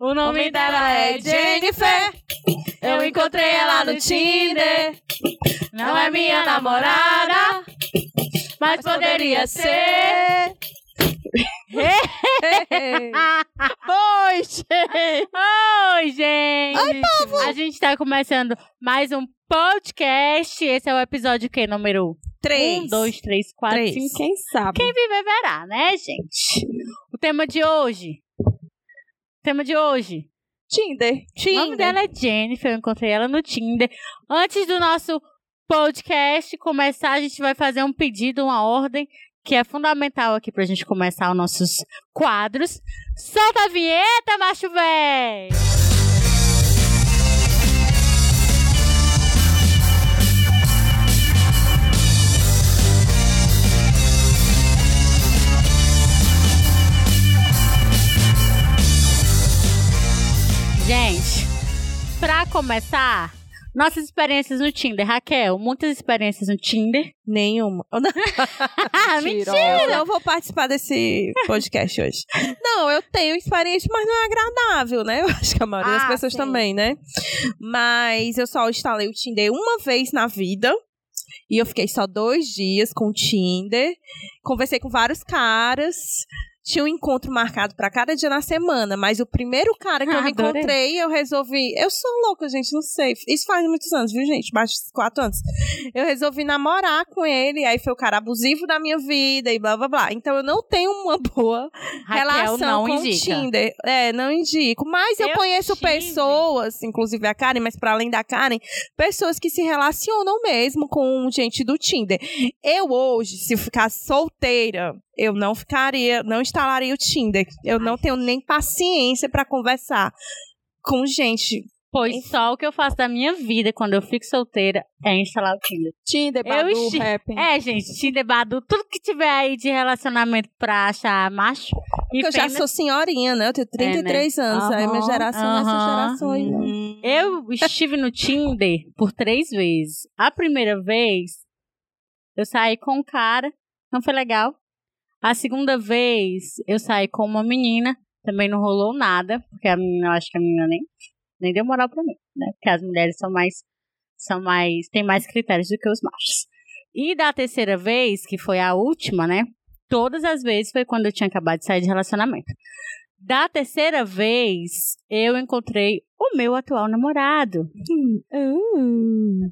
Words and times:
O 0.00 0.12
nome 0.14 0.50
dela 0.50 0.92
é 0.92 1.18
Jennifer. 1.18 2.12
Eu 2.82 3.04
encontrei 3.04 3.44
ela 3.48 3.84
no 3.84 3.96
Tinder. 3.98 5.00
Não 5.72 5.96
é 5.96 6.10
minha 6.10 6.44
namorada, 6.44 7.64
mas 8.60 8.82
poderia 8.82 9.46
ser. 9.46 10.54
Oi, 13.88 14.42
gente! 14.44 15.28
Oi, 15.94 16.10
gente! 16.10 16.78
Oi, 16.78 17.02
povo! 17.20 17.36
A 17.38 17.52
gente 17.52 17.78
tá 17.78 17.96
começando 17.96 18.54
mais 18.80 19.12
um 19.12 19.26
podcast. 19.48 20.64
Esse 20.64 20.90
é 20.90 20.94
o 20.94 21.00
episódio 21.00 21.48
que? 21.48 21.66
Número 21.66 22.16
Três. 22.42 22.84
Um, 22.84 22.86
dois, 22.86 23.20
três, 23.20 23.52
quatro, 23.54 23.78
Três. 23.78 23.94
cinco. 23.94 24.16
Quem 24.18 24.36
sabe? 24.52 24.78
Quem 24.78 24.92
viver 24.92 25.24
verá, 25.24 25.66
né, 25.66 25.96
gente? 25.96 26.66
O 27.12 27.18
tema 27.18 27.46
de 27.46 27.64
hoje. 27.64 28.20
Tema 29.46 29.62
de 29.62 29.76
hoje. 29.76 30.24
Tinder. 30.68 31.24
O 31.46 31.54
nome 31.54 31.76
dela 31.76 32.00
é 32.00 32.08
Jennifer, 32.12 32.72
eu 32.72 32.78
encontrei 32.78 33.10
ela 33.12 33.28
no 33.28 33.40
Tinder. 33.40 33.88
Antes 34.28 34.66
do 34.66 34.80
nosso 34.80 35.22
podcast 35.68 36.58
começar, 36.58 37.12
a 37.12 37.20
gente 37.20 37.40
vai 37.40 37.54
fazer 37.54 37.84
um 37.84 37.92
pedido, 37.92 38.42
uma 38.42 38.64
ordem, 38.64 39.06
que 39.44 39.54
é 39.54 39.62
fundamental 39.62 40.34
aqui 40.34 40.50
pra 40.50 40.64
gente 40.64 40.84
começar 40.84 41.30
os 41.30 41.36
nossos 41.36 41.76
quadros. 42.12 42.82
Solta 43.16 43.66
a 43.66 43.68
vinheta, 43.68 44.36
macho 44.36 44.68
véi! 44.68 45.85
Gente, 60.86 61.44
pra 62.20 62.46
começar, 62.46 63.34
nossas 63.74 64.04
experiências 64.04 64.60
no 64.60 64.70
Tinder. 64.70 65.04
Raquel, 65.06 65.58
muitas 65.58 65.90
experiências 65.90 66.48
no 66.48 66.56
Tinder. 66.56 67.12
Nenhuma. 67.26 67.84
Ah, 68.92 69.16
Eu 69.18 69.22
mentira! 69.22 69.86
não 69.88 70.06
vou 70.06 70.20
participar 70.20 70.66
desse 70.68 71.32
podcast 71.46 72.00
hoje. 72.00 72.22
Não, 72.62 72.90
eu 72.90 73.02
tenho 73.02 73.34
experiência, 73.36 73.88
mas 73.92 74.06
não 74.06 74.14
é 74.14 74.26
agradável, 74.26 75.04
né? 75.04 75.22
Eu 75.22 75.28
acho 75.28 75.54
que 75.56 75.62
a 75.62 75.66
maioria 75.66 75.92
das 75.94 76.04
Ah, 76.04 76.08
pessoas 76.08 76.32
sim. 76.32 76.38
também, 76.38 76.72
né? 76.74 76.94
Mas 77.60 78.38
eu 78.38 78.46
só 78.46 78.68
instalei 78.70 79.08
o 79.08 79.12
Tinder 79.12 79.50
uma 79.52 79.78
vez 79.78 80.12
na 80.12 80.26
vida. 80.26 80.72
E 81.50 81.58
eu 81.60 81.66
fiquei 81.66 81.86
só 81.88 82.06
dois 82.06 82.46
dias 82.46 82.92
com 82.92 83.08
o 83.08 83.12
Tinder. 83.12 83.92
Conversei 84.42 84.78
com 84.80 84.88
vários 84.88 85.22
caras. 85.22 85.96
Tinha 86.66 86.82
um 86.82 86.88
encontro 86.88 87.30
marcado 87.30 87.76
pra 87.76 87.88
cada 87.88 88.16
dia 88.16 88.28
na 88.28 88.40
semana, 88.42 88.96
mas 88.96 89.20
o 89.20 89.26
primeiro 89.26 89.72
cara 89.78 90.04
que 90.04 90.12
eu 90.12 90.18
Ah, 90.18 90.22
me 90.22 90.30
adorei. 90.30 90.60
encontrei, 90.62 91.00
eu 91.00 91.08
resolvi. 91.08 91.72
Eu 91.78 91.88
sou 91.88 92.10
louca, 92.26 92.48
gente, 92.48 92.72
não 92.72 92.82
sei. 92.82 93.14
Isso 93.28 93.46
faz 93.46 93.64
muitos 93.68 93.92
anos, 93.92 94.10
viu, 94.12 94.26
gente? 94.26 94.52
Mais 94.52 94.70
de 94.70 94.92
quatro 94.92 95.22
anos. 95.22 95.36
Eu 95.94 96.04
resolvi 96.04 96.42
namorar 96.42 97.06
com 97.06 97.24
ele, 97.24 97.64
aí 97.64 97.78
foi 97.78 97.92
o 97.92 97.96
cara 97.96 98.16
abusivo 98.16 98.66
da 98.66 98.80
minha 98.80 98.98
vida 98.98 99.52
e 99.52 99.60
blá 99.60 99.76
blá 99.76 99.86
blá. 99.86 100.08
Então 100.12 100.34
eu 100.36 100.42
não 100.42 100.60
tenho 100.60 100.90
uma 100.90 101.18
boa 101.18 101.70
Raquel 102.04 102.16
relação 102.32 102.84
com 102.84 102.94
indica. 102.96 103.16
o 103.16 103.20
Tinder. 103.42 103.74
É, 103.84 104.12
não 104.12 104.32
indico. 104.32 104.84
Mas 104.88 105.20
eu, 105.20 105.28
Eu 105.28 105.36
conheço 105.36 105.74
tive. 105.76 105.86
pessoas, 105.86 106.82
inclusive 106.82 107.24
a 107.28 107.34
Karen, 107.34 107.60
mas 107.60 107.76
para 107.76 107.92
além 107.92 108.10
da 108.10 108.24
Karen, 108.24 108.58
pessoas 108.96 109.38
que 109.38 109.48
se 109.50 109.62
relacionam 109.62 110.40
mesmo 110.42 110.88
com 110.88 111.28
gente 111.30 111.62
do 111.62 111.78
Tinder. 111.78 112.18
Eu 112.60 112.90
hoje, 112.90 113.36
se 113.36 113.54
eu 113.54 113.58
ficar 113.58 113.88
solteira, 113.88 114.94
eu 115.16 115.32
não 115.32 115.54
ficaria, 115.54 116.22
não 116.22 116.40
instalaria 116.40 116.92
o 116.94 116.96
Tinder. 116.98 117.46
Eu 117.64 117.78
não 117.78 117.96
tenho 117.96 118.16
nem 118.16 118.40
paciência 118.40 119.28
para 119.28 119.44
conversar 119.44 120.12
com 120.82 121.06
gente. 121.06 121.64
Pois 121.90 122.26
só 122.28 122.52
o 122.52 122.56
que 122.58 122.66
eu 122.66 122.72
faço 122.72 122.94
da 122.96 123.08
minha 123.08 123.32
vida 123.32 123.72
quando 123.72 123.94
eu 123.94 124.02
fico 124.02 124.26
solteira 124.26 124.84
é 125.02 125.14
instalar 125.18 125.54
o 125.56 125.58
Tinder. 125.60 125.92
Tinder, 126.04 126.42
Eu 126.44 126.50
Badu, 126.54 126.68
esti- 126.68 126.98
Rap. 126.98 127.22
É, 127.38 127.58
gente, 127.58 127.94
Tinder, 127.98 128.26
Badu, 128.26 128.60
tudo 128.60 128.84
que 128.90 129.00
tiver 129.00 129.30
aí 129.30 129.56
de 129.56 129.70
relacionamento 129.70 130.50
pra 130.58 130.88
achar 130.88 131.30
macho 131.30 131.74
Porque 132.10 132.26
eu 132.26 132.32
já 132.32 132.50
sou 132.50 132.68
senhorinha, 132.68 133.34
né? 133.34 133.48
Eu 133.48 133.52
tenho 133.54 133.66
33 133.68 134.38
anos. 134.38 134.64
Aí 134.72 134.86
minha 134.86 135.00
geração 135.00 135.56
é 135.56 135.60
essa 135.60 135.70
aham. 135.70 136.06
geração 136.08 136.30
aí. 136.32 136.50
né? 136.50 136.56
Hum. 136.58 137.00
Eu 137.02 137.50
estive 137.52 137.96
no 137.96 138.10
Tinder 138.10 138.80
por 138.94 139.10
três 139.12 139.48
vezes. 139.48 140.06
A 140.18 140.30
primeira 140.30 140.78
vez, 140.82 141.30
eu 142.36 142.44
saí 142.44 142.76
com 142.76 142.98
um 142.98 143.02
cara, 143.02 143.50
não 143.90 144.02
foi 144.02 144.12
legal. 144.12 144.54
A 145.26 145.34
segunda 145.34 145.76
vez, 145.76 146.54
eu 146.68 146.78
saí 146.78 147.08
com 147.08 147.24
uma 147.24 147.42
menina, 147.42 147.96
também 148.22 148.48
não 148.48 148.60
rolou 148.60 148.96
nada, 148.96 149.44
porque 149.50 149.66
a 149.66 149.76
menina, 149.76 150.06
eu 150.06 150.12
acho 150.12 150.30
que 150.30 150.38
a 150.38 150.40
menina 150.40 150.68
nem, 150.68 150.80
nem 151.40 151.52
deu 151.52 151.64
moral 151.64 151.88
pra 151.88 152.00
mim, 152.04 152.14
né? 152.36 152.46
Porque 152.52 152.68
as 152.68 152.80
mulheres 152.80 153.16
são 153.18 153.28
mais, 153.28 153.54
são 154.16 154.40
mais, 154.40 154.86
têm 154.88 155.02
mais 155.02 155.26
critérios 155.26 155.66
do 155.66 155.78
que 155.78 155.90
os 155.90 156.00
machos. 156.00 156.46
E 156.94 157.16
da 157.16 157.32
terceira 157.32 157.76
vez, 157.76 158.24
que 158.24 158.38
foi 158.38 158.60
a 158.60 158.74
última, 158.74 159.26
né? 159.26 159.42
Todas 159.88 160.22
as 160.22 160.44
vezes 160.44 160.70
foi 160.70 160.84
quando 160.84 161.06
eu 161.06 161.12
tinha 161.12 161.26
acabado 161.26 161.58
de 161.58 161.64
sair 161.64 161.80
de 161.80 161.88
relacionamento. 161.88 162.46
Da 163.18 163.48
terceira 163.48 164.04
vez, 164.04 164.96
eu 165.10 165.36
encontrei 165.36 166.02
o 166.16 166.36
meu 166.36 166.54
atual 166.54 166.88
namorado. 166.88 167.68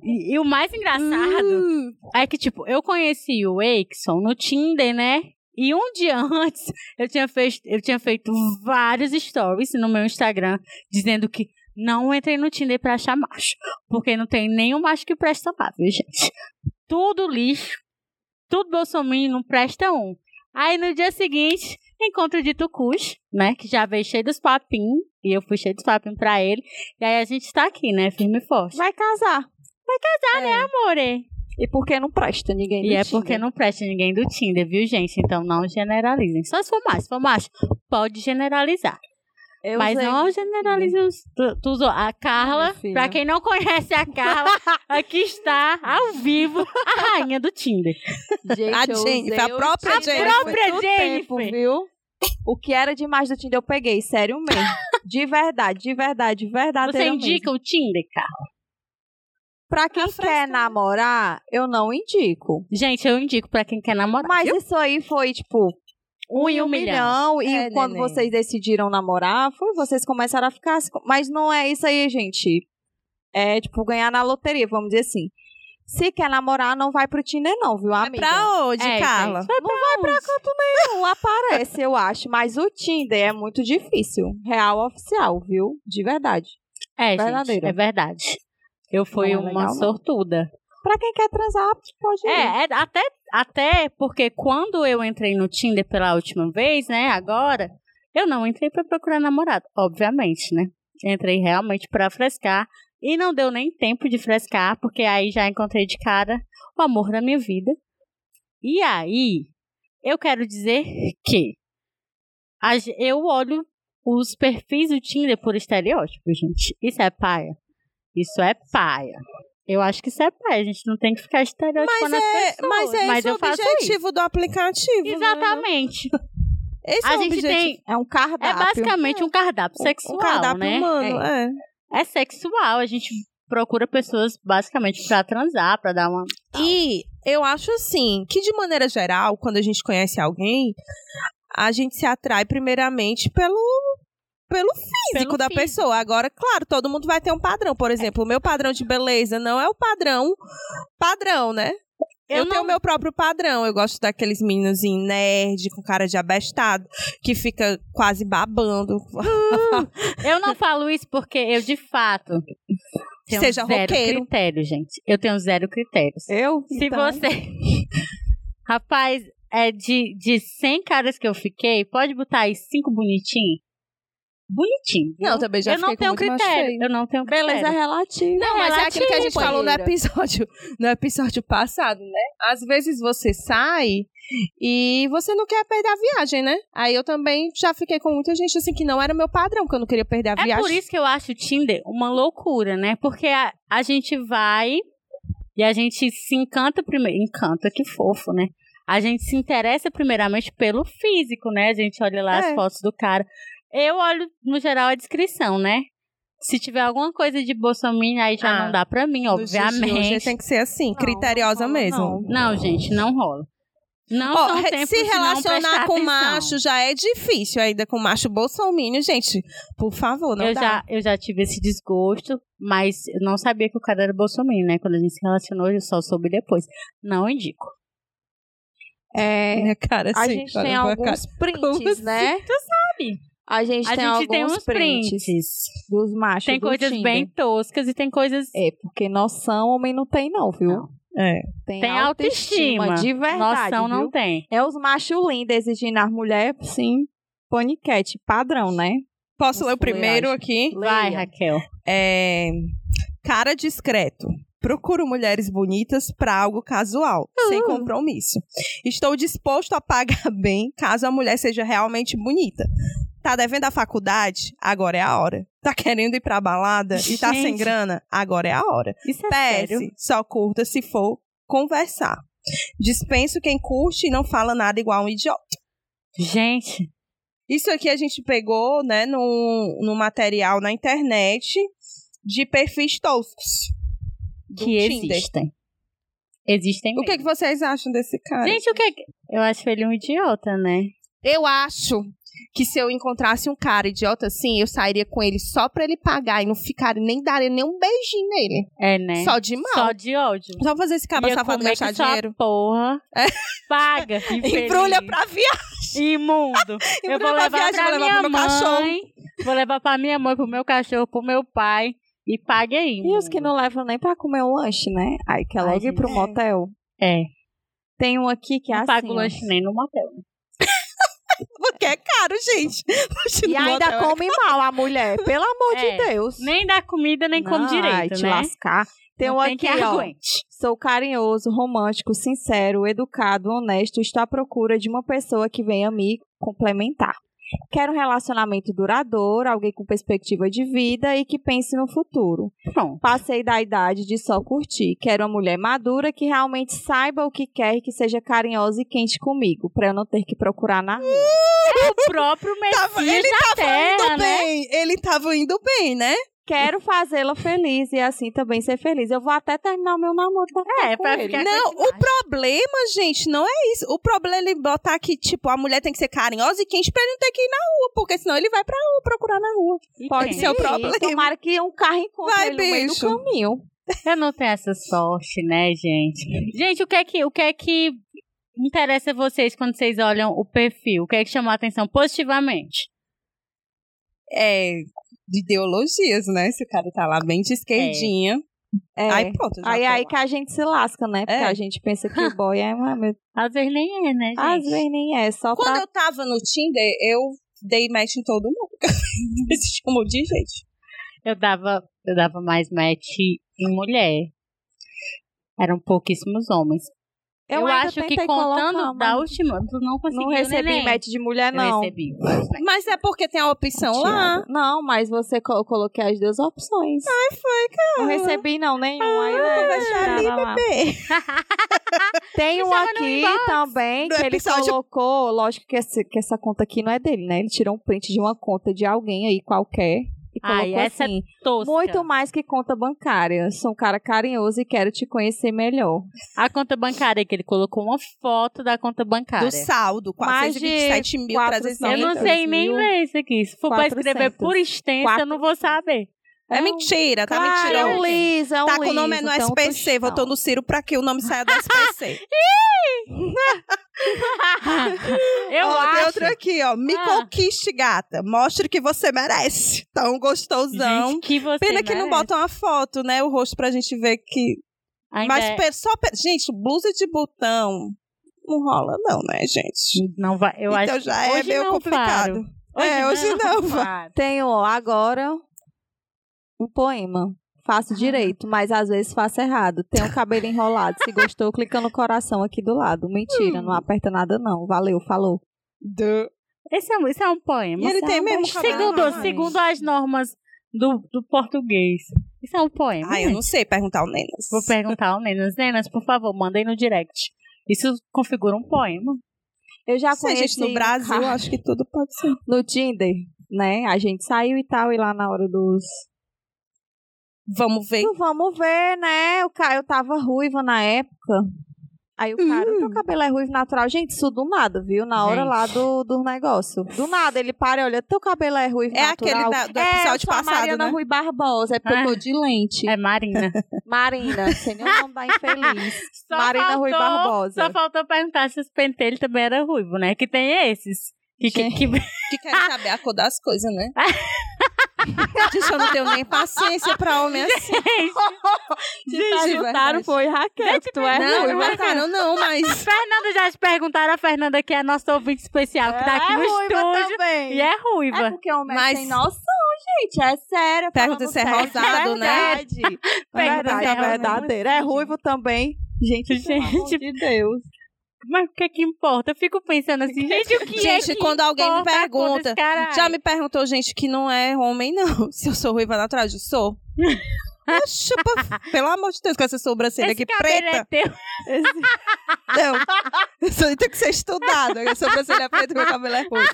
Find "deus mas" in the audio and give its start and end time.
557.13-558.49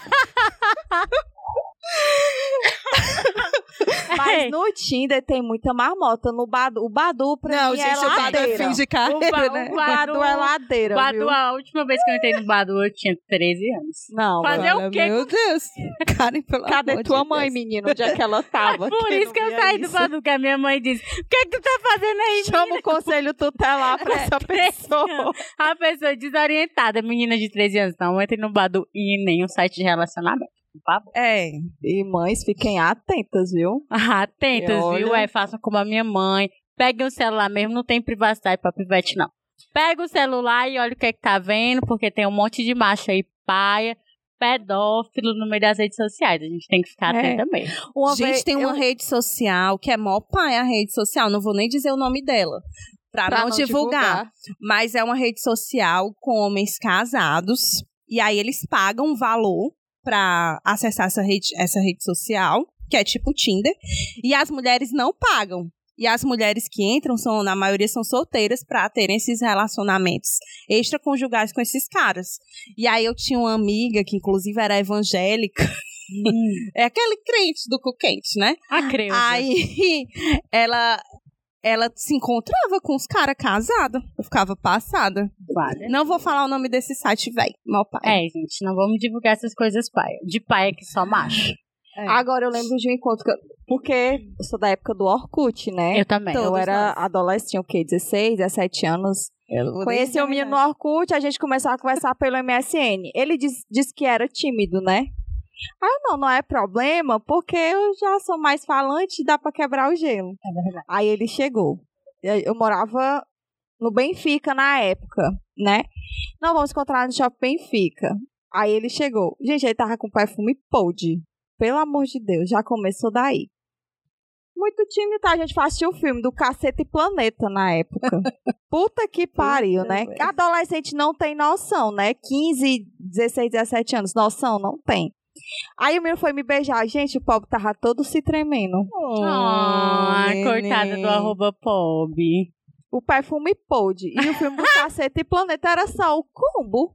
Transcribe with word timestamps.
Mas 4.17 4.51
no 4.51 4.71
Tinder 4.73 5.23
tem 5.25 5.41
muita 5.43 5.73
marmota. 5.73 6.31
No 6.33 6.47
Badu, 6.47 6.85
o 6.85 6.89
Badu 6.91 7.37
pra 7.39 7.57
Não, 7.57 7.71
mim 7.73 7.79
gente, 7.79 7.89
é 7.89 7.99
o 7.99 8.03
Badu 8.03 8.37
é 8.37 8.41
ladeira. 8.41 8.59
fim 8.59 8.71
de 8.73 8.83
O 8.83 8.89
carreira, 8.89 9.31
ba- 9.31 9.51
né? 9.51 9.69
o 9.69 9.73
O 9.73 9.77
Badu, 9.77 10.13
Badu 10.13 10.25
é 10.25 10.35
ladeira, 10.37 10.95
Badu, 10.95 11.19
viu? 11.19 11.31
a 11.31 11.53
última 11.53 11.87
vez 11.87 12.03
que 12.05 12.11
eu 12.11 12.15
entrei 12.17 12.33
no 12.35 12.45
Badu, 12.45 12.85
eu 12.85 12.93
tinha 12.93 13.17
13 13.29 13.73
anos. 13.75 13.97
Não, 14.11 14.43
Fazer 14.43 14.63
velho. 14.75 14.87
o 14.87 14.91
quê 14.91 15.07
Meu 15.07 15.25
Deus. 15.27 15.63
Karen, 16.19 16.43
pelo 16.43 16.65
Cadê 16.67 16.93
amor 16.93 17.05
tua 17.05 17.23
de 17.23 17.29
mãe, 17.29 17.41
Deus. 17.43 17.55
menino? 17.55 17.89
Onde 17.91 18.03
é 18.03 18.15
que 18.15 18.23
ela 18.23 18.43
tava? 18.45 18.89
Por 18.91 19.11
isso 19.13 19.27
não 19.27 19.33
que 19.33 19.41
eu 19.41 19.51
saí 19.59 19.79
do 19.79 19.85
isso. 19.85 19.93
Badu, 19.95 20.23
que 20.23 20.31
a 20.31 20.39
minha 20.39 20.59
mãe 20.59 20.81
disse, 20.83 21.03
o 21.03 21.25
que 21.29 21.37
é 21.37 21.45
que 21.45 21.51
tu 21.51 21.61
tá 21.63 21.79
fazendo 21.83 22.21
aí, 22.21 22.45
Chama 22.45 22.77
o 22.77 22.83
conselho 22.83 23.33
tutelar 23.33 23.99
pra 23.99 24.15
essa 24.15 24.39
pessoa. 24.39 25.33
A 25.59 25.75
pessoa 25.77 26.15
desorientada, 26.17 27.01
menina 27.01 27.39
de 27.39 27.49
13 27.51 27.79
anos, 27.79 27.95
não 27.99 28.21
entre 28.21 28.37
no 28.37 28.53
Badu 28.53 28.87
e 28.95 29.17
em 29.19 29.25
nenhum 29.25 29.49
site 29.49 29.77
de 29.77 29.83
relacionamento. 29.83 30.51
Favor. 30.85 31.13
É. 31.17 31.51
E 31.83 32.05
mães, 32.05 32.45
fiquem 32.45 32.79
atentas, 32.79 33.51
viu? 33.53 33.85
Atentas, 33.91 34.83
Olha. 34.83 35.05
viu? 35.05 35.15
É, 35.15 35.27
façam 35.27 35.59
como 35.61 35.77
a 35.77 35.85
minha 35.85 36.05
mãe. 36.05 36.49
Peguem 36.77 37.07
o 37.07 37.11
celular 37.11 37.51
mesmo, 37.51 37.75
não 37.75 37.85
tem 37.85 38.01
privacidade 38.01 38.61
pra 38.63 38.73
pivete, 38.73 39.17
não. 39.17 39.29
Pega 39.75 40.03
o 40.03 40.09
celular 40.09 40.69
e 40.71 40.79
olha 40.79 40.93
o 40.93 40.97
que 40.97 41.07
é 41.07 41.13
que 41.13 41.21
tá 41.21 41.39
vendo, 41.39 41.81
porque 41.87 42.11
tem 42.11 42.27
um 42.27 42.31
monte 42.31 42.65
de 42.65 42.75
macho 42.75 43.11
aí, 43.11 43.25
paia, 43.45 43.97
pedófilo 44.39 45.35
no 45.35 45.47
meio 45.49 45.61
das 45.61 45.79
redes 45.79 45.97
sociais. 45.97 46.41
A 46.43 46.47
gente 46.47 46.67
tem 46.67 46.81
que 46.81 46.89
ficar 46.91 47.15
É. 47.15 47.19
atenta 47.19 47.47
mesmo. 47.47 47.75
Uma 47.95 48.17
gente, 48.17 48.27
vez- 48.27 48.43
tem 48.43 48.57
uma 48.57 48.71
eu- 48.71 48.75
rede 48.77 49.05
social 49.05 49.79
que 49.79 49.91
é 49.91 49.97
mó 49.97 50.21
pai 50.21 50.57
a 50.57 50.63
rede 50.63 50.93
social. 50.93 51.29
Não 51.29 51.41
vou 51.41 51.55
nem 51.55 51.69
dizer 51.69 51.93
o 51.93 51.97
nome 51.97 52.23
dela. 52.25 52.63
Pra, 53.13 53.27
pra 53.27 53.41
não, 53.45 53.51
divulgar. 53.51 54.31
Mas 54.61 54.95
é 54.95 55.03
uma 55.05 55.17
rede 55.17 55.41
social 55.43 56.15
com 56.21 56.33
homens 56.39 56.79
casados. 56.79 57.85
E 58.09 58.21
aí 58.21 58.39
eles 58.39 58.65
pagam 58.69 59.05
um 59.07 59.17
valor 59.17 59.73
pra 60.03 60.61
acessar 60.65 61.07
essa 61.07 61.23
rede, 61.23 61.49
essa 61.57 61.81
rede 61.81 62.03
social, 62.03 62.67
que 62.89 62.97
é 62.97 63.05
tipo 63.05 63.33
Tinder. 63.33 63.73
E 64.23 64.35
as 64.35 64.51
mulheres 64.51 64.91
não 64.93 65.13
pagam. 65.13 65.71
E 66.01 66.07
as 66.07 66.25
mulheres 66.25 66.67
que 66.67 66.83
entram, 66.83 67.15
são, 67.19 67.43
na 67.43 67.55
maioria, 67.55 67.87
são 67.87 68.03
solteiras 68.03 68.65
pra 68.65 68.89
terem 68.89 69.17
esses 69.17 69.43
relacionamentos 69.43 70.39
extraconjugais 70.67 71.53
com 71.53 71.61
esses 71.61 71.87
caras. 71.87 72.39
E 72.77 72.87
aí 72.87 73.05
eu 73.05 73.15
tinha 73.15 73.39
uma 73.39 73.53
amiga 73.53 74.03
que, 74.03 74.17
inclusive, 74.17 74.59
era 74.59 74.79
evangélica. 74.79 75.63
é 76.75 76.85
aquele 76.85 77.19
crente 77.19 77.69
do 77.69 77.79
cu 77.79 77.95
quente, 77.95 78.39
né? 78.39 78.57
A 78.71 78.89
Creuza. 78.89 79.29
Aí 79.29 80.07
ela, 80.51 80.99
ela 81.63 81.91
se 81.95 82.15
encontrava 82.15 82.81
com 82.83 82.95
os 82.95 83.07
caras 83.07 83.35
casados. 83.39 84.03
Eu 84.19 84.25
ficava 84.25 84.57
passada. 84.57 85.31
Vale. 85.55 85.89
Não 85.89 86.05
vou 86.05 86.19
falar 86.19 86.45
o 86.45 86.49
nome 86.49 86.69
desse 86.69 86.95
site, 86.95 87.31
velho. 87.33 87.55
Mal 87.67 87.85
pai. 87.89 88.01
É, 88.05 88.29
gente, 88.29 88.65
não 88.65 88.75
vamos 88.75 88.99
divulgar 88.99 89.33
essas 89.35 89.55
coisas 89.55 89.91
paia. 89.91 90.19
De 90.27 90.41
paia 90.41 90.73
que 90.75 90.85
só 90.85 91.05
macho. 91.05 91.53
É. 91.97 92.07
Agora 92.09 92.47
eu 92.47 92.51
lembro 92.51 92.77
de 92.77 92.89
um 92.89 92.95
encontro 92.95 93.25
que 93.25 93.31
eu- 93.31 93.37
porque 93.67 94.21
eu 94.39 94.45
sou 94.45 94.59
da 94.59 94.69
época 94.69 94.95
do 94.95 95.05
Orkut, 95.05 95.71
né? 95.71 96.01
Eu 96.01 96.05
também. 96.05 96.35
Tô. 96.35 96.41
eu 96.41 96.57
era 96.57 96.95
nós. 96.95 97.05
adolescente, 97.05 97.51
tinha 97.51 97.61
o 97.61 97.65
quê? 97.65 97.85
16, 97.85 98.37
17 98.39 98.87
anos. 98.87 99.31
Eu 99.49 99.73
vou 99.73 99.85
Conheci 99.85 100.21
o 100.21 100.27
menino 100.29 100.51
no. 100.53 100.57
Orkut, 100.57 101.13
a 101.13 101.21
gente 101.21 101.39
começou 101.39 101.71
a 101.73 101.79
conversar 101.79 102.15
pelo 102.15 102.37
MSN. 102.43 103.11
Ele 103.15 103.37
disse 103.37 103.65
disse 103.71 103.93
que 103.95 104.07
era 104.07 104.27
tímido, 104.29 104.81
né? 104.81 105.07
Ah, 105.83 105.99
não, 106.05 106.17
não 106.17 106.31
é 106.31 106.43
problema, 106.43 107.19
porque 107.21 107.57
eu 107.57 107.95
já 107.95 108.19
sou 108.21 108.39
mais 108.39 108.65
falante 108.65 109.23
e 109.23 109.25
dá 109.25 109.39
pra 109.39 109.53
quebrar 109.53 109.91
o 109.91 109.97
gelo. 109.97 110.35
É 110.45 110.63
verdade. 110.63 110.85
Aí 110.89 111.07
ele 111.07 111.27
chegou. 111.27 111.81
Eu 112.23 112.55
morava 112.55 113.25
no 113.81 113.91
Benfica 113.91 114.55
na 114.55 114.79
época, 114.81 115.23
né? 115.57 115.83
Não, 116.41 116.53
vamos 116.53 116.71
encontrar 116.71 117.07
no 117.07 117.13
Shopping 117.13 117.57
Benfica. 117.57 118.15
Aí 118.53 118.73
ele 118.73 118.89
chegou. 118.89 119.37
Gente, 119.41 119.65
ele 119.65 119.75
tava 119.75 119.97
com 119.97 120.11
perfume 120.11 120.55
podre. 120.71 121.23
Pelo 121.59 121.79
amor 121.79 122.05
de 122.05 122.19
Deus, 122.19 122.49
já 122.49 122.63
começou 122.63 123.11
daí. 123.11 123.49
muito 124.57 124.85
tímido, 124.87 125.21
tá? 125.21 125.33
A 125.33 125.37
gente 125.37 125.59
assistiu 125.59 125.91
o 125.91 125.95
filme 125.95 126.21
do 126.21 126.33
Cacete 126.33 126.85
Planeta 126.85 127.49
na 127.49 127.73
época. 127.73 128.11
Puta 128.69 129.09
que 129.09 129.27
pariu, 129.27 129.85
né? 129.85 130.07
Adolescente 130.21 130.95
não 130.95 131.15
tem 131.15 131.35
noção, 131.35 131.91
né? 131.93 132.15
15, 132.15 132.87
16, 132.99 133.51
17 133.51 133.97
anos, 133.97 134.15
noção 134.15 134.59
não 134.59 134.79
tem. 134.85 135.15
Aí 135.79 135.99
o 135.99 136.03
menino 136.03 136.19
foi 136.19 136.33
me 136.33 136.43
beijar. 136.43 136.87
Gente, 136.87 137.19
o 137.19 137.25
pobre 137.25 137.49
tava 137.49 137.75
todo 137.75 138.05
se 138.05 138.21
tremendo. 138.21 138.87
Ah, 139.25 140.27
neném. 140.29 140.45
coitada 140.45 140.97
do 140.97 141.09
arroba 141.09 141.53
pobre. 141.53 142.53
O 142.91 143.01
perfume 143.01 143.55
pôde. 143.55 144.09
E 144.09 144.29
o 144.29 144.35
filme 144.35 144.57
do 144.57 144.65
Cacete 144.75 145.25
Planeta 145.25 145.71
era 145.71 145.87
só 145.87 146.19
o 146.19 146.25
combo. 146.25 146.95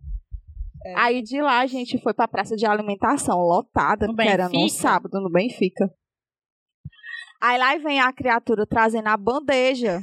É. 0.86 0.94
Aí 0.98 1.22
de 1.22 1.42
lá 1.42 1.60
a 1.62 1.66
gente 1.66 1.98
foi 1.98 2.14
pra 2.14 2.28
praça 2.28 2.56
de 2.56 2.66
alimentação 2.66 3.40
lotada, 3.40 4.06
No 4.08 4.16
que 4.16 4.22
era 4.22 4.48
no 4.48 4.70
sábado, 4.70 5.20
no 5.20 5.32
Benfica. 5.32 5.90
Aí 7.42 7.58
lá 7.58 7.76
vem 7.78 8.00
a 8.00 8.14
criatura 8.14 8.66
trazendo 8.68 9.08
a 9.08 9.18
bandeja 9.18 10.02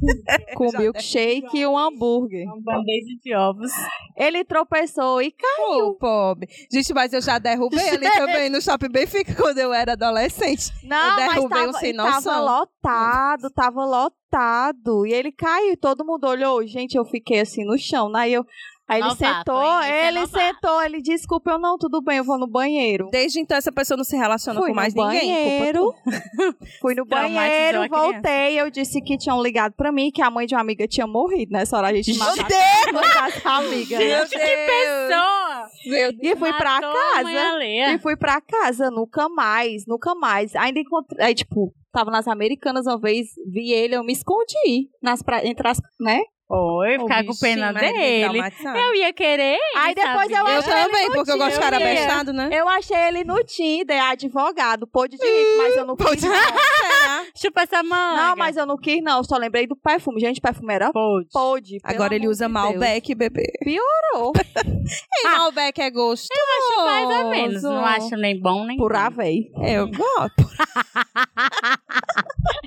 com 0.54 0.70
milkshake 0.76 1.58
e 1.58 1.66
um 1.66 1.76
hambúrguer. 1.76 2.44
Uma 2.46 2.60
bandeja 2.60 3.16
de 3.22 3.34
ovos. 3.34 3.70
Ele 4.16 4.44
tropeçou 4.44 5.20
e 5.22 5.30
caiu. 5.30 5.88
Ô, 5.88 5.94
pobre. 5.94 6.48
Gente, 6.72 6.92
mas 6.94 7.12
eu 7.12 7.20
já 7.20 7.38
derrubei 7.38 7.78
ali 7.90 8.10
também 8.10 8.48
no 8.48 8.60
Shopping 8.60 8.90
Benfica 8.90 9.34
quando 9.34 9.58
eu 9.58 9.72
era 9.72 9.92
adolescente. 9.92 10.70
Não, 10.82 11.16
mas 11.16 11.34
derrubei 11.34 11.62
um 11.62 11.66
tava, 11.66 11.78
sem 11.78 11.90
e 11.90 11.96
tava 11.96 12.40
lotado, 12.40 13.50
tava 13.50 13.84
lotado. 13.84 15.06
E 15.06 15.12
ele 15.12 15.32
caiu, 15.32 15.72
e 15.72 15.76
todo 15.76 16.04
mundo 16.04 16.26
olhou. 16.26 16.66
Gente, 16.66 16.96
eu 16.96 17.04
fiquei 17.04 17.40
assim 17.40 17.64
no 17.64 17.78
chão. 17.78 18.14
Aí, 18.14 18.32
eu, 18.32 18.44
aí 18.90 19.00
ele 19.00 19.08
Novato, 19.08 19.24
sentou, 19.38 19.82
hein? 19.82 19.90
É 19.90 20.08
ele 20.08 20.20
novato. 20.20 20.44
sentou, 20.44 20.82
ele 20.82 21.00
desculpa, 21.02 21.50
eu 21.52 21.58
não, 21.58 21.78
tudo 21.78 22.00
bem, 22.02 22.18
eu 22.18 22.24
vou 22.24 22.38
no 22.38 22.46
banheiro. 22.46 23.08
Desde 23.10 23.40
então, 23.40 23.56
essa 23.56 23.70
pessoa 23.72 23.96
não 23.96 24.04
se 24.04 24.16
relaciona 24.16 24.60
Fui 24.60 24.68
com 24.70 24.74
mais 24.74 24.94
no 24.94 25.04
ninguém. 25.06 25.20
banheiro, 25.28 25.94
fui 26.80 26.94
no 26.94 27.04
banheiro, 27.04 27.88
voltei, 27.88 28.60
eu 28.60 28.70
disse 28.70 29.00
que 29.00 29.16
tinham 29.16 29.42
ligado 29.42 29.72
pra 29.74 29.90
mim, 29.92 30.10
que 30.10 30.20
a 30.22 30.30
mãe 30.30 30.46
de 30.46 30.54
uma 30.54 30.60
amiga 30.60 30.86
tinha 30.88 31.06
morrido 31.06 31.52
nessa 31.52 31.76
hora, 31.76 31.88
a 31.88 31.92
gente 31.94 32.10
Meu 32.18 32.18
matava 32.26 32.48
Deus! 32.48 32.92
matasse 32.92 33.46
a 33.46 33.56
amiga. 33.56 33.98
né? 33.98 34.04
Meu 34.04 34.28
Deus! 34.28 34.30
Pessoa! 34.30 35.68
Meu 35.86 36.12
E 36.20 36.36
fui 36.36 36.52
pra 36.52 36.80
Matou 36.80 36.92
casa. 36.92 37.64
E 37.94 37.98
fui 37.98 38.16
pra 38.16 38.40
casa, 38.40 38.90
nunca 38.90 39.28
mais, 39.28 39.84
nunca 39.86 40.14
mais. 40.14 40.54
Ainda 40.56 40.80
encontrei, 40.80 41.24
aí, 41.24 41.34
tipo, 41.34 41.72
tava 41.92 42.10
nas 42.10 42.26
Americanas 42.28 42.86
uma 42.86 42.98
vez, 42.98 43.28
vi 43.50 43.72
ele, 43.72 43.94
eu 43.96 44.04
me 44.04 44.12
escondi 44.12 44.88
nas 45.02 45.22
pra... 45.22 45.44
entre 45.46 45.66
as, 45.68 45.78
né? 45.98 46.20
Oi, 46.52 46.98
ficar 46.98 47.24
com 47.24 47.36
pena 47.36 47.72
dele. 47.72 48.40
Eu 48.74 48.94
ia 48.96 49.12
querer. 49.12 49.56
Aí 49.76 49.94
depois 49.94 50.28
eu 50.28 50.36
sabia? 50.36 50.52
Eu 50.52 50.58
achei 50.58 50.72
ele 50.72 50.82
também, 50.84 51.10
porque 51.12 51.30
eu 51.30 51.38
gosto 51.38 51.54
de 51.54 51.60
cara 51.60 51.78
bestado, 51.78 52.32
né? 52.32 52.48
Eu 52.50 52.68
achei 52.68 52.96
ele 52.96 53.22
no 53.22 53.42
Tinder, 53.44 54.02
advogado, 54.02 54.84
pôde 54.84 55.16
direito, 55.16 55.58
mas 55.58 55.76
eu 55.76 55.86
não 55.86 55.94
quis 55.96 56.22
não. 56.24 56.32
Chupa 57.36 57.62
essa 57.62 57.82
manga. 57.84 58.22
Não, 58.22 58.36
mas 58.36 58.56
eu 58.56 58.66
não 58.66 58.76
quis 58.76 59.00
não, 59.00 59.22
só 59.22 59.36
lembrei 59.36 59.68
do 59.68 59.76
perfume. 59.76 60.20
Gente, 60.20 60.40
perfume 60.40 60.74
era 60.74 60.90
Pode. 60.92 61.28
pôde. 61.32 61.78
pelo 61.80 61.94
Agora 61.94 62.16
ele 62.16 62.26
usa 62.26 62.46
de 62.46 62.52
Malbec, 62.52 63.14
bebê. 63.14 63.46
Piorou. 63.62 64.32
E 65.22 65.22
Malbec 65.22 65.80
é 65.80 65.90
gostoso. 65.90 66.30
Acho 66.32 66.84
mais 66.84 67.08
ou 67.08 67.30
menos. 67.30 67.62
Não 67.62 67.84
acho 67.84 68.16
nem 68.16 68.40
bom 68.40 68.64
nem 68.64 68.76
Pura 68.76 69.04
ruim. 69.04 69.14
véi. 69.16 69.50
Eu 69.62 69.86
gosto. 69.86 70.50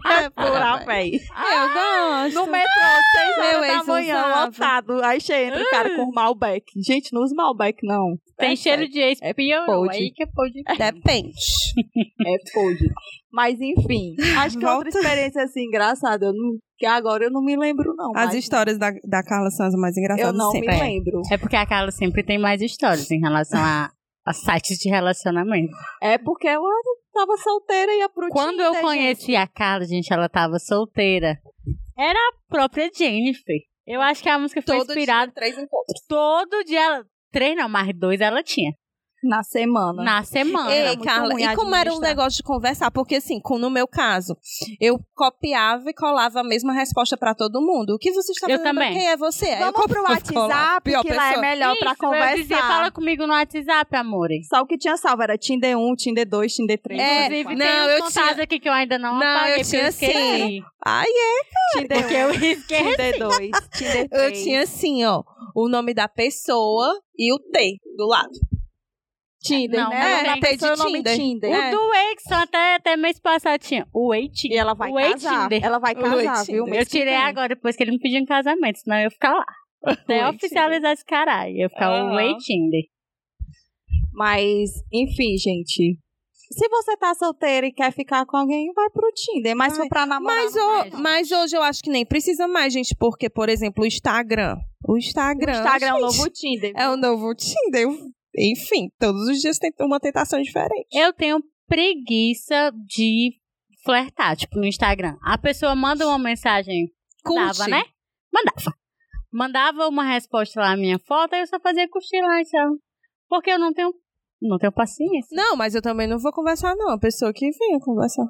É 0.05 0.29
pura 0.29 0.77
véi. 0.85 1.15
Eu 1.15 1.73
gosto. 1.73 2.35
No 2.35 2.51
metrô, 2.51 2.81
seis 3.15 3.37
Meu 3.37 3.59
horas 3.59 3.72
da 3.79 3.83
manhã, 3.83 4.17
usava. 4.19 4.45
lotado. 4.45 5.03
Aí 5.03 5.19
che- 5.21 5.33
entra 5.33 5.61
o 5.61 5.69
cara 5.69 5.95
com 5.95 6.11
Malbec. 6.11 6.65
Gente, 6.85 7.13
não 7.13 7.21
usa 7.21 7.33
Malbec, 7.35 7.79
não. 7.85 8.15
Tem 8.37 8.53
É 8.53 8.55
cheiro 8.55 8.87
de 8.87 8.99
É 9.21 9.33
piorou. 9.33 9.85
pode. 9.85 9.95
Aí 9.97 10.11
que 10.11 10.23
é 10.23 10.25
pode. 10.25 10.53
Depende. 10.77 11.33
É 12.25 12.51
pôde. 12.53 12.89
Mas 13.31 13.59
enfim, 13.59 14.15
acho 14.37 14.57
que 14.57 14.65
outra 14.65 14.83
Volta. 14.83 14.89
experiência 14.89 15.43
assim 15.43 15.63
engraçada, 15.65 16.27
eu 16.27 16.33
não, 16.33 16.57
que 16.77 16.85
agora 16.85 17.23
eu 17.23 17.31
não 17.31 17.43
me 17.43 17.55
lembro 17.57 17.93
não. 17.95 18.11
As 18.15 18.27
mas 18.27 18.35
histórias 18.35 18.77
da, 18.77 18.91
da 19.07 19.23
Carla 19.23 19.49
são 19.49 19.65
as 19.65 19.73
mais 19.73 19.97
engraçadas 19.97 20.31
Eu 20.31 20.37
não 20.37 20.51
sempre. 20.51 20.69
me 20.69 20.75
É. 20.75 20.79
lembro. 20.83 21.21
É 21.31 21.37
porque 21.37 21.55
a 21.55 21.65
Carla 21.65 21.89
sempre 21.91 22.23
tem 22.23 22.37
mais 22.37 22.61
histórias 22.61 23.09
em 23.09 23.19
relação 23.19 23.59
a, 23.59 23.89
a 24.25 24.33
sites 24.33 24.77
de 24.77 24.87
relacionamento. 24.89 25.73
É 26.01 26.17
porque 26.19 26.47
eu 26.47 26.61
tava 27.11 27.35
solteira 27.37 27.91
e 27.93 28.07
pro 28.09 28.29
Quando 28.29 28.59
eu 28.61 28.75
conheci 28.75 29.35
a 29.35 29.47
Carla, 29.47 29.85
gente, 29.85 30.13
ela 30.13 30.29
tava 30.29 30.59
solteira. 30.59 31.39
Era 31.97 32.17
a 32.19 32.33
própria 32.49 32.89
Jennifer. 32.95 33.59
Eu 33.85 34.01
acho 34.01 34.23
que 34.23 34.29
a 34.29 34.39
música 34.39 34.61
foi 34.61 34.77
Todo 34.77 34.89
inspirada. 34.91 35.25
dia, 35.27 35.33
três 35.33 35.57
encontros. 35.57 36.01
Todo 36.07 36.63
dia 36.63 36.81
ela. 36.81 37.05
Três 37.31 37.55
não, 37.55 37.67
mais 37.67 37.89
dois 37.97 38.21
ela 38.21 38.41
tinha. 38.43 38.71
Na 39.23 39.41
semana. 39.43 40.03
Na 40.03 40.23
semana. 40.23 40.71
Ei, 40.75 40.97
Carla, 40.97 41.33
ruim 41.33 41.43
e 41.43 41.55
como 41.55 41.69
era 41.75 41.89
administrar. 41.89 42.09
negócio 42.09 42.37
de 42.37 42.43
conversar? 42.43 42.91
Porque, 42.91 43.15
assim, 43.15 43.39
com- 43.39 43.57
no 43.57 43.69
meu 43.69 43.87
caso, 43.87 44.35
eu 44.81 44.99
copiava 45.15 45.89
e 45.89 45.93
colava 45.93 46.41
a 46.41 46.43
mesma 46.43 46.73
resposta 46.73 47.15
pra 47.17 47.33
todo 47.33 47.61
mundo. 47.61 47.95
O 47.95 47.97
que 47.97 48.11
você 48.11 48.31
está 48.33 48.47
Eu 48.47 48.57
fazendo? 48.59 48.63
também. 48.73 48.93
Quem 48.93 49.07
é 49.07 49.15
você? 49.17 49.45
Aí 49.45 49.61
eu 49.61 49.71
Vamos 49.71 49.87
pro 49.87 50.03
e. 50.03 50.43
WhatsApp, 50.47 50.81
Pior 50.83 51.01
que 51.03 51.13
lá 51.13 51.25
é 51.25 51.29
pessoa. 51.35 51.41
melhor 51.41 51.75
pra 51.77 51.91
Isso, 51.93 52.05
Eu 52.05 52.35
dizia, 52.37 52.57
fala 52.57 52.67
conversar. 52.73 52.91
comigo 52.91 53.27
no 53.27 53.33
WhatsApp, 53.33 53.95
amore. 53.95 54.43
Só 54.43 54.61
o 54.61 54.65
que 54.65 54.77
tinha 54.77 54.97
salvo 54.97 55.23
era 55.23 55.37
Tinder 55.37 55.77
1, 55.77 55.95
Tinder 55.95 56.27
2, 56.27 56.53
Tinder 56.53 56.81
3. 56.81 56.99
É, 57.01 57.25
Inclusive, 57.27 57.55
não, 57.55 57.65
eu 57.89 57.97
tinha- 58.11 58.43
aqui 58.43 58.59
que 58.59 58.67
eu 58.69 58.73
ainda 58.73 58.97
não, 58.99 59.17
Não, 59.17 59.25
eu 59.25 59.35
apaguei, 59.37 59.55
porque 59.63 59.69
tinha 59.77 59.91
sim. 59.91 60.61
Ai, 60.85 61.07
é. 61.07 61.79
Tinder 61.79 61.97
Porque 61.99 62.13
eu 62.13 62.27
1, 62.29 62.31
esqueci. 62.43 62.83
Tinder 62.83 63.19
2, 63.19 63.51
Tinder 63.77 64.09
3. 64.09 64.11
Eu 64.11 64.31
tinha 64.33 64.61
assim, 64.63 65.05
ó, 65.05 65.23
o 65.55 65.69
nome 65.69 65.93
da 65.93 66.07
pessoa 66.09 66.99
e 67.17 67.33
o 67.33 67.39
T 67.39 67.77
do 67.95 68.07
lado. 68.07 68.31
Tinder, 69.43 69.79
Não, 69.81 69.89
né? 69.89 69.95
não 69.99 70.07
Ela 70.07 70.15
tem. 70.21 70.29
era 70.29 70.33
a 70.33 70.39
pessoa 70.39 70.71
e 70.71 70.73
o 70.73 70.77
nome 70.77 70.97
Tinder. 71.03 71.15
Tinder. 71.17 71.49
O 71.51 71.53
É. 71.53 71.71
do 71.71 71.93
Exxon 71.93 72.35
até, 72.35 72.75
até 72.75 72.97
mês 72.97 73.19
passado 73.19 73.59
tinha. 73.59 73.85
O 73.93 74.09
Wait. 74.09 74.45
E 74.45 74.55
ela 74.57 74.73
vai 74.73 74.89
o 74.91 74.95
casar. 74.95 75.43
Tinder. 75.43 75.63
Ela 75.63 75.79
vai 75.79 75.93
O 75.93 76.01
casar, 76.01 76.45
viu? 76.45 76.67
Eu 76.67 76.85
tirei 76.85 77.15
agora, 77.15 77.49
depois 77.49 77.75
que 77.75 77.83
ele 77.83 77.91
me 77.91 77.99
pediu 77.99 78.19
em 78.19 78.25
casamento, 78.25 78.79
senão 78.79 78.97
eu 78.97 79.03
ia 79.03 79.09
ficar 79.11 79.33
lá. 79.33 79.45
Até 79.85 80.29
oficializar 80.29 80.91
esse 80.93 81.03
caralho. 81.05 81.51
Eu 81.51 81.57
ia 81.63 81.69
ficar 81.69 81.89
o 81.89 81.93
Aham. 82.07 82.15
Wait 82.15 82.37
Tinder. 82.39 82.81
Mas, 84.13 84.71
enfim, 84.91 85.37
gente. 85.37 85.97
Se 86.55 86.69
você 86.69 86.95
tá 86.97 87.15
solteira 87.15 87.65
e 87.65 87.71
quer 87.73 87.91
ficar 87.91 88.25
com 88.27 88.37
alguém, 88.37 88.71
vai 88.73 88.87
pro 88.91 89.09
Tinder. 89.15 89.55
Mas 89.55 89.73
Ai, 89.73 89.79
for 89.79 89.89
pra 89.89 90.05
namorar, 90.05 90.35
Mas, 90.43 90.55
o- 90.55 90.83
gente. 90.83 90.95
mas 91.01 91.31
hoje 91.31 91.57
eu 91.57 91.63
acho 91.63 91.81
que 91.81 91.89
nem 91.89 92.05
precisa 92.05 92.47
mais, 92.47 92.71
gente, 92.71 92.95
porque, 92.99 93.27
por 93.27 93.49
exemplo, 93.49 93.83
o 93.83 93.87
Instagram. 93.87 94.55
O 94.87 94.93
o 94.93 94.97
Instagram. 94.97 95.51
Instagram 95.53 95.87
é 95.87 95.93
o 95.93 95.95
gente, 96.09 96.17
novo 96.17 96.29
Tinder. 96.29 96.73
É 96.75 96.89
o 96.89 96.95
novo 96.97 97.33
Tinder. 97.33 97.87
Enfim, 98.37 98.89
todos 98.99 99.27
os 99.29 99.39
dias 99.39 99.57
tem 99.57 99.71
uma 99.81 99.99
tentação 99.99 100.41
diferente. 100.41 100.87
Eu 100.91 101.13
tenho 101.13 101.41
preguiça 101.67 102.71
de 102.85 103.33
flertar, 103.83 104.35
tipo, 104.35 104.57
no 104.57 104.65
Instagram. 104.65 105.17
A 105.21 105.37
pessoa 105.37 105.75
manda 105.75 106.07
uma 106.07 106.17
mensagem, 106.17 106.91
mandava, 107.25 107.67
né? 107.67 107.83
Mandava. 108.31 108.77
Mandava 109.31 109.87
uma 109.87 110.03
resposta 110.03 110.59
lá 110.59 110.73
à 110.73 110.77
minha 110.77 110.99
foto, 110.99 111.33
aí 111.33 111.41
eu 111.41 111.47
só 111.47 111.59
fazia 111.59 111.89
curtir 111.89 112.21
lá, 112.21 112.41
então. 112.41 112.77
Porque 113.27 113.51
eu 113.51 113.59
não 113.59 113.73
tenho, 113.73 113.93
não 114.41 114.57
tenho 114.57 114.71
paciência. 114.71 115.35
Não, 115.35 115.55
mas 115.55 115.75
eu 115.75 115.81
também 115.81 116.07
não 116.07 116.19
vou 116.19 116.31
conversar, 116.31 116.75
não. 116.75 116.89
A 116.89 116.99
pessoa 116.99 117.33
que 117.33 117.49
venha 117.49 117.79
conversar. 117.79 118.27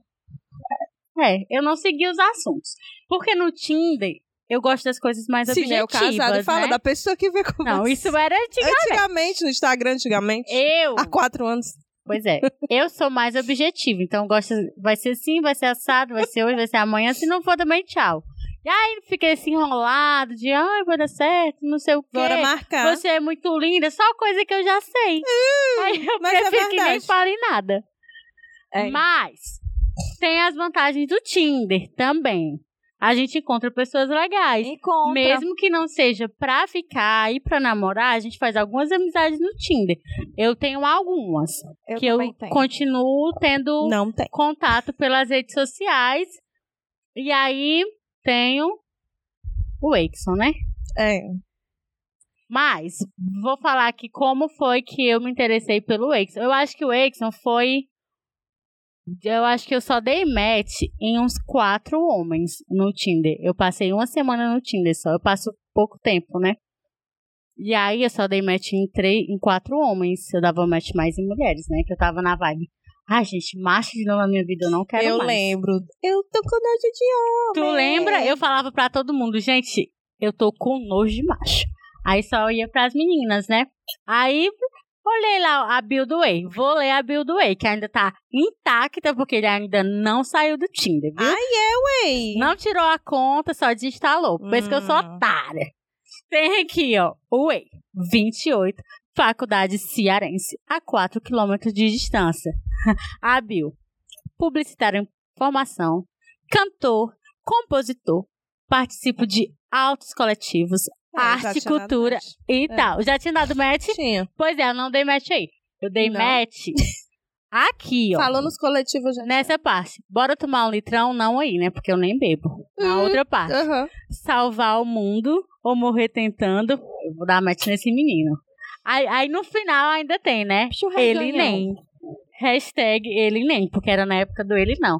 É, 1.19 1.45
eu 1.49 1.61
não 1.61 1.75
segui 1.75 2.07
os 2.07 2.17
assuntos. 2.17 2.75
Porque 3.07 3.35
no 3.35 3.51
Tinder, 3.51 4.15
eu 4.49 4.61
gosto 4.61 4.83
das 4.83 4.99
coisas 4.99 5.25
mais 5.27 5.49
Se 5.49 5.65
já 5.65 5.77
é 5.77 5.81
o 5.81 5.85
objetivas, 5.85 6.17
casado, 6.17 6.43
fala 6.43 6.61
né? 6.61 6.67
da 6.67 6.79
pessoa 6.79 7.15
que 7.15 7.29
vem 7.31 7.43
conversar. 7.43 7.77
Não, 7.77 7.87
isso 7.87 8.15
era 8.15 8.35
antigamente. 8.35 8.77
Antigamente, 8.91 9.43
no 9.43 9.49
Instagram, 9.49 9.91
antigamente. 9.93 10.53
Eu, 10.53 10.95
Há 10.97 11.05
quatro 11.05 11.45
anos. 11.45 11.67
pois 12.05 12.25
é, 12.25 12.41
eu 12.69 12.89
sou 12.89 13.09
mais 13.09 13.35
objetiva, 13.35 14.01
então 14.01 14.27
gosto, 14.27 14.53
vai 14.77 14.95
ser 14.95 15.11
assim, 15.11 15.41
vai 15.41 15.55
ser 15.55 15.67
assado, 15.67 16.13
vai 16.13 16.25
ser 16.25 16.43
hoje, 16.43 16.55
vai 16.55 16.67
ser 16.67 16.77
amanhã, 16.77 17.13
se 17.13 17.25
não 17.25 17.41
for 17.41 17.55
também 17.55 17.83
tchau. 17.83 18.23
E 18.65 18.69
aí 18.69 19.01
fiquei 19.09 19.33
assim 19.33 19.51
enrolado, 19.51 20.35
de 20.35 20.49
ai, 20.51 20.83
vai 20.85 20.97
dar 20.97 21.09
certo, 21.09 21.57
não 21.61 21.77
sei 21.77 21.95
o 21.95 22.03
quê. 22.03 22.09
Bora 22.13 22.37
marcar. 22.37 22.95
Você 22.95 23.09
é 23.09 23.19
muito 23.19 23.57
linda, 23.59 23.91
só 23.91 24.03
coisa 24.15 24.45
que 24.45 24.53
eu 24.53 24.63
já 24.63 24.79
sei. 24.79 25.21
aí 25.83 26.05
eu 26.05 26.27
é 26.27 26.41
prefiro 26.41 26.69
que 26.69 26.81
nem 26.81 26.99
fale 27.01 27.35
nada. 27.49 27.83
É. 28.73 28.89
Mas 28.89 29.59
tem 30.19 30.41
as 30.41 30.55
vantagens 30.55 31.07
do 31.07 31.19
Tinder 31.19 31.93
também. 31.95 32.57
A 33.03 33.13
gente 33.13 33.37
encontra 33.37 33.69
pessoas 33.69 34.07
legais. 34.07 34.65
Encontra. 34.65 35.11
Mesmo 35.11 35.55
que 35.55 35.69
não 35.69 35.89
seja 35.89 36.29
pra 36.29 36.65
ficar 36.67 37.33
e 37.33 37.39
pra 37.41 37.59
namorar, 37.59 38.15
a 38.15 38.19
gente 38.21 38.37
faz 38.37 38.55
algumas 38.55 38.93
amizades 38.93 39.41
no 39.41 39.49
Tinder. 39.57 39.97
Eu 40.37 40.55
tenho 40.55 40.85
algumas 40.85 41.51
eu 41.85 41.97
que 41.97 42.05
eu 42.05 42.17
tenho. 42.17 42.49
continuo 42.49 43.33
tendo 43.41 43.89
contato 44.31 44.93
pelas 44.93 45.29
redes 45.29 45.53
sociais. 45.53 46.29
E 47.13 47.29
aí 47.29 47.83
tenho 48.23 48.67
o 49.81 49.95
Exxon, 49.97 50.35
né? 50.37 50.53
É. 50.97 51.19
Mas 52.49 52.99
vou 53.41 53.57
falar 53.57 53.89
aqui 53.89 54.07
como 54.07 54.47
foi 54.47 54.81
que 54.81 55.05
eu 55.05 55.19
me 55.19 55.29
interessei 55.29 55.81
pelo 55.81 56.13
Exxon. 56.13 56.39
Eu 56.39 56.53
acho 56.53 56.77
que 56.77 56.85
o 56.85 56.93
Exxon 56.93 57.33
foi. 57.33 57.81
Eu 59.23 59.43
acho 59.43 59.67
que 59.67 59.75
eu 59.75 59.81
só 59.81 59.99
dei 59.99 60.23
match 60.25 60.83
em 61.01 61.19
uns 61.19 61.33
quatro 61.45 61.99
homens 61.99 62.63
no 62.69 62.91
Tinder. 62.93 63.35
Eu 63.41 63.53
passei 63.53 63.91
uma 63.91 64.07
semana 64.07 64.53
no 64.53 64.61
Tinder 64.61 64.95
só. 64.95 65.11
Eu 65.11 65.19
passo 65.19 65.53
pouco 65.73 65.99
tempo, 66.01 66.39
né? 66.39 66.55
E 67.57 67.73
aí 67.73 68.03
eu 68.03 68.09
só 68.09 68.27
dei 68.27 68.41
match 68.41 68.71
em, 68.73 68.87
três, 68.89 69.27
em 69.27 69.37
quatro 69.37 69.75
homens. 69.77 70.33
Eu 70.33 70.41
dava 70.41 70.65
match 70.65 70.91
mais 70.95 71.17
em 71.17 71.27
mulheres, 71.27 71.65
né? 71.69 71.83
Que 71.85 71.93
eu 71.93 71.97
tava 71.97 72.21
na 72.21 72.35
vibe. 72.35 72.69
Ai, 73.09 73.25
gente, 73.25 73.59
macho 73.59 73.91
de 73.91 74.05
novo 74.05 74.19
na 74.19 74.27
minha 74.27 74.45
vida, 74.45 74.65
eu 74.65 74.71
não 74.71 74.85
quero 74.85 75.03
eu 75.03 75.17
mais. 75.17 75.27
lembro. 75.27 75.73
Eu 76.01 76.23
tô 76.31 76.41
com 76.41 76.55
nojo 76.55 76.91
de 76.93 77.59
homem. 77.59 77.71
Tu 77.71 77.75
lembra? 77.75 78.25
Eu 78.25 78.37
falava 78.37 78.71
pra 78.71 78.89
todo 78.89 79.13
mundo, 79.13 79.39
gente, 79.41 79.91
eu 80.21 80.31
tô 80.31 80.53
com 80.53 80.79
nojo 80.87 81.13
de 81.13 81.23
macho. 81.23 81.65
Aí 82.05 82.23
só 82.23 82.49
ia 82.49 82.67
pras 82.67 82.93
meninas, 82.93 83.47
né? 83.47 83.67
Aí 84.07 84.49
olhei 85.05 85.39
lá 85.39 85.77
a 85.77 85.81
bio 85.81 86.05
do 86.05 86.19
Way. 86.19 86.45
Vou 86.47 86.73
ler 86.75 86.91
a 86.91 87.01
bio 87.03 87.23
do 87.23 87.35
Way, 87.35 87.55
que 87.55 87.67
ainda 87.67 87.89
tá 87.89 88.13
intacta, 88.31 89.13
porque 89.15 89.35
ele 89.37 89.45
ainda 89.47 89.83
não 89.83 90.23
saiu 90.23 90.57
do 90.57 90.65
Tinder, 90.67 91.11
viu? 91.15 91.27
Ei, 91.27 92.35
Não 92.37 92.55
tirou 92.55 92.83
a 92.83 92.97
conta, 92.99 93.53
só 93.53 93.73
desinstalou. 93.73 94.39
Por 94.39 94.53
isso 94.55 94.69
que 94.69 94.75
eu 94.75 94.81
sou 94.81 94.95
Hum. 94.95 95.15
otária. 95.15 95.65
Tem 96.29 96.61
aqui, 96.61 96.97
ó, 96.97 97.13
o 97.29 97.47
Way, 97.47 97.65
28, 98.11 98.81
Faculdade 99.15 99.77
Cearense, 99.77 100.57
a 100.67 100.81
4 100.81 101.21
quilômetros 101.21 101.73
de 101.73 101.89
distância. 101.89 102.51
a 103.21 103.39
bio, 103.41 103.73
publicitário 104.37 105.01
em 105.01 105.07
formação, 105.37 106.03
cantor, 106.49 107.13
compositor, 107.43 108.25
participo 108.67 109.27
de 109.27 109.53
altos 109.71 110.13
coletivos, 110.13 110.87
É, 110.87 110.91
arte, 111.15 111.61
cultura 111.61 112.17
e 112.49 112.65
É. 112.65 112.75
tal. 112.75 113.01
Já 113.01 113.17
tinha 113.19 113.33
dado 113.33 113.55
match? 113.55 113.87
Tinha. 113.95 114.27
Pois 114.37 114.57
é, 114.57 114.69
eu 114.69 114.73
não 114.73 114.89
dei 114.91 115.03
match 115.03 115.29
aí. 115.31 115.47
Eu 115.81 115.91
dei 115.91 116.09
Não? 116.09 116.19
match 116.19 116.67
aqui, 117.51 118.13
ó. 118.15 118.19
Falou 118.19 118.41
nos 118.41 118.57
coletivos 118.57 119.15
já. 119.15 119.23
Nessa 119.23 119.59
parte. 119.59 120.01
Bora 120.09 120.35
tomar 120.35 120.67
um 120.67 120.71
litrão? 120.71 121.13
Não 121.13 121.39
aí, 121.39 121.57
né? 121.57 121.69
Porque 121.69 121.91
eu 121.91 121.97
nem 121.97 122.17
bebo. 122.17 122.49
Na 122.77 122.95
Uhum. 122.97 123.03
outra 123.03 123.25
parte. 123.25 123.53
Salvar 124.09 124.81
o 124.81 124.85
mundo 124.85 125.43
ou 125.63 125.75
morrer 125.75 126.09
tentando. 126.09 126.73
Eu 126.73 127.13
vou 127.15 127.25
dar 127.27 127.41
match 127.41 127.67
nesse 127.67 127.91
menino. 127.91 128.35
Aí, 128.85 129.07
aí 129.07 129.29
no 129.29 129.43
final 129.43 129.91
ainda 129.91 130.17
tem, 130.19 130.43
né? 130.45 130.69
Ele 130.97 131.31
nem. 131.31 131.75
Hashtag 132.39 133.07
ele 133.07 133.45
nem, 133.45 133.69
porque 133.69 133.89
era 133.89 134.05
na 134.05 134.15
época 134.15 134.43
do 134.43 134.55
ele 134.57 134.75
não. 134.81 134.99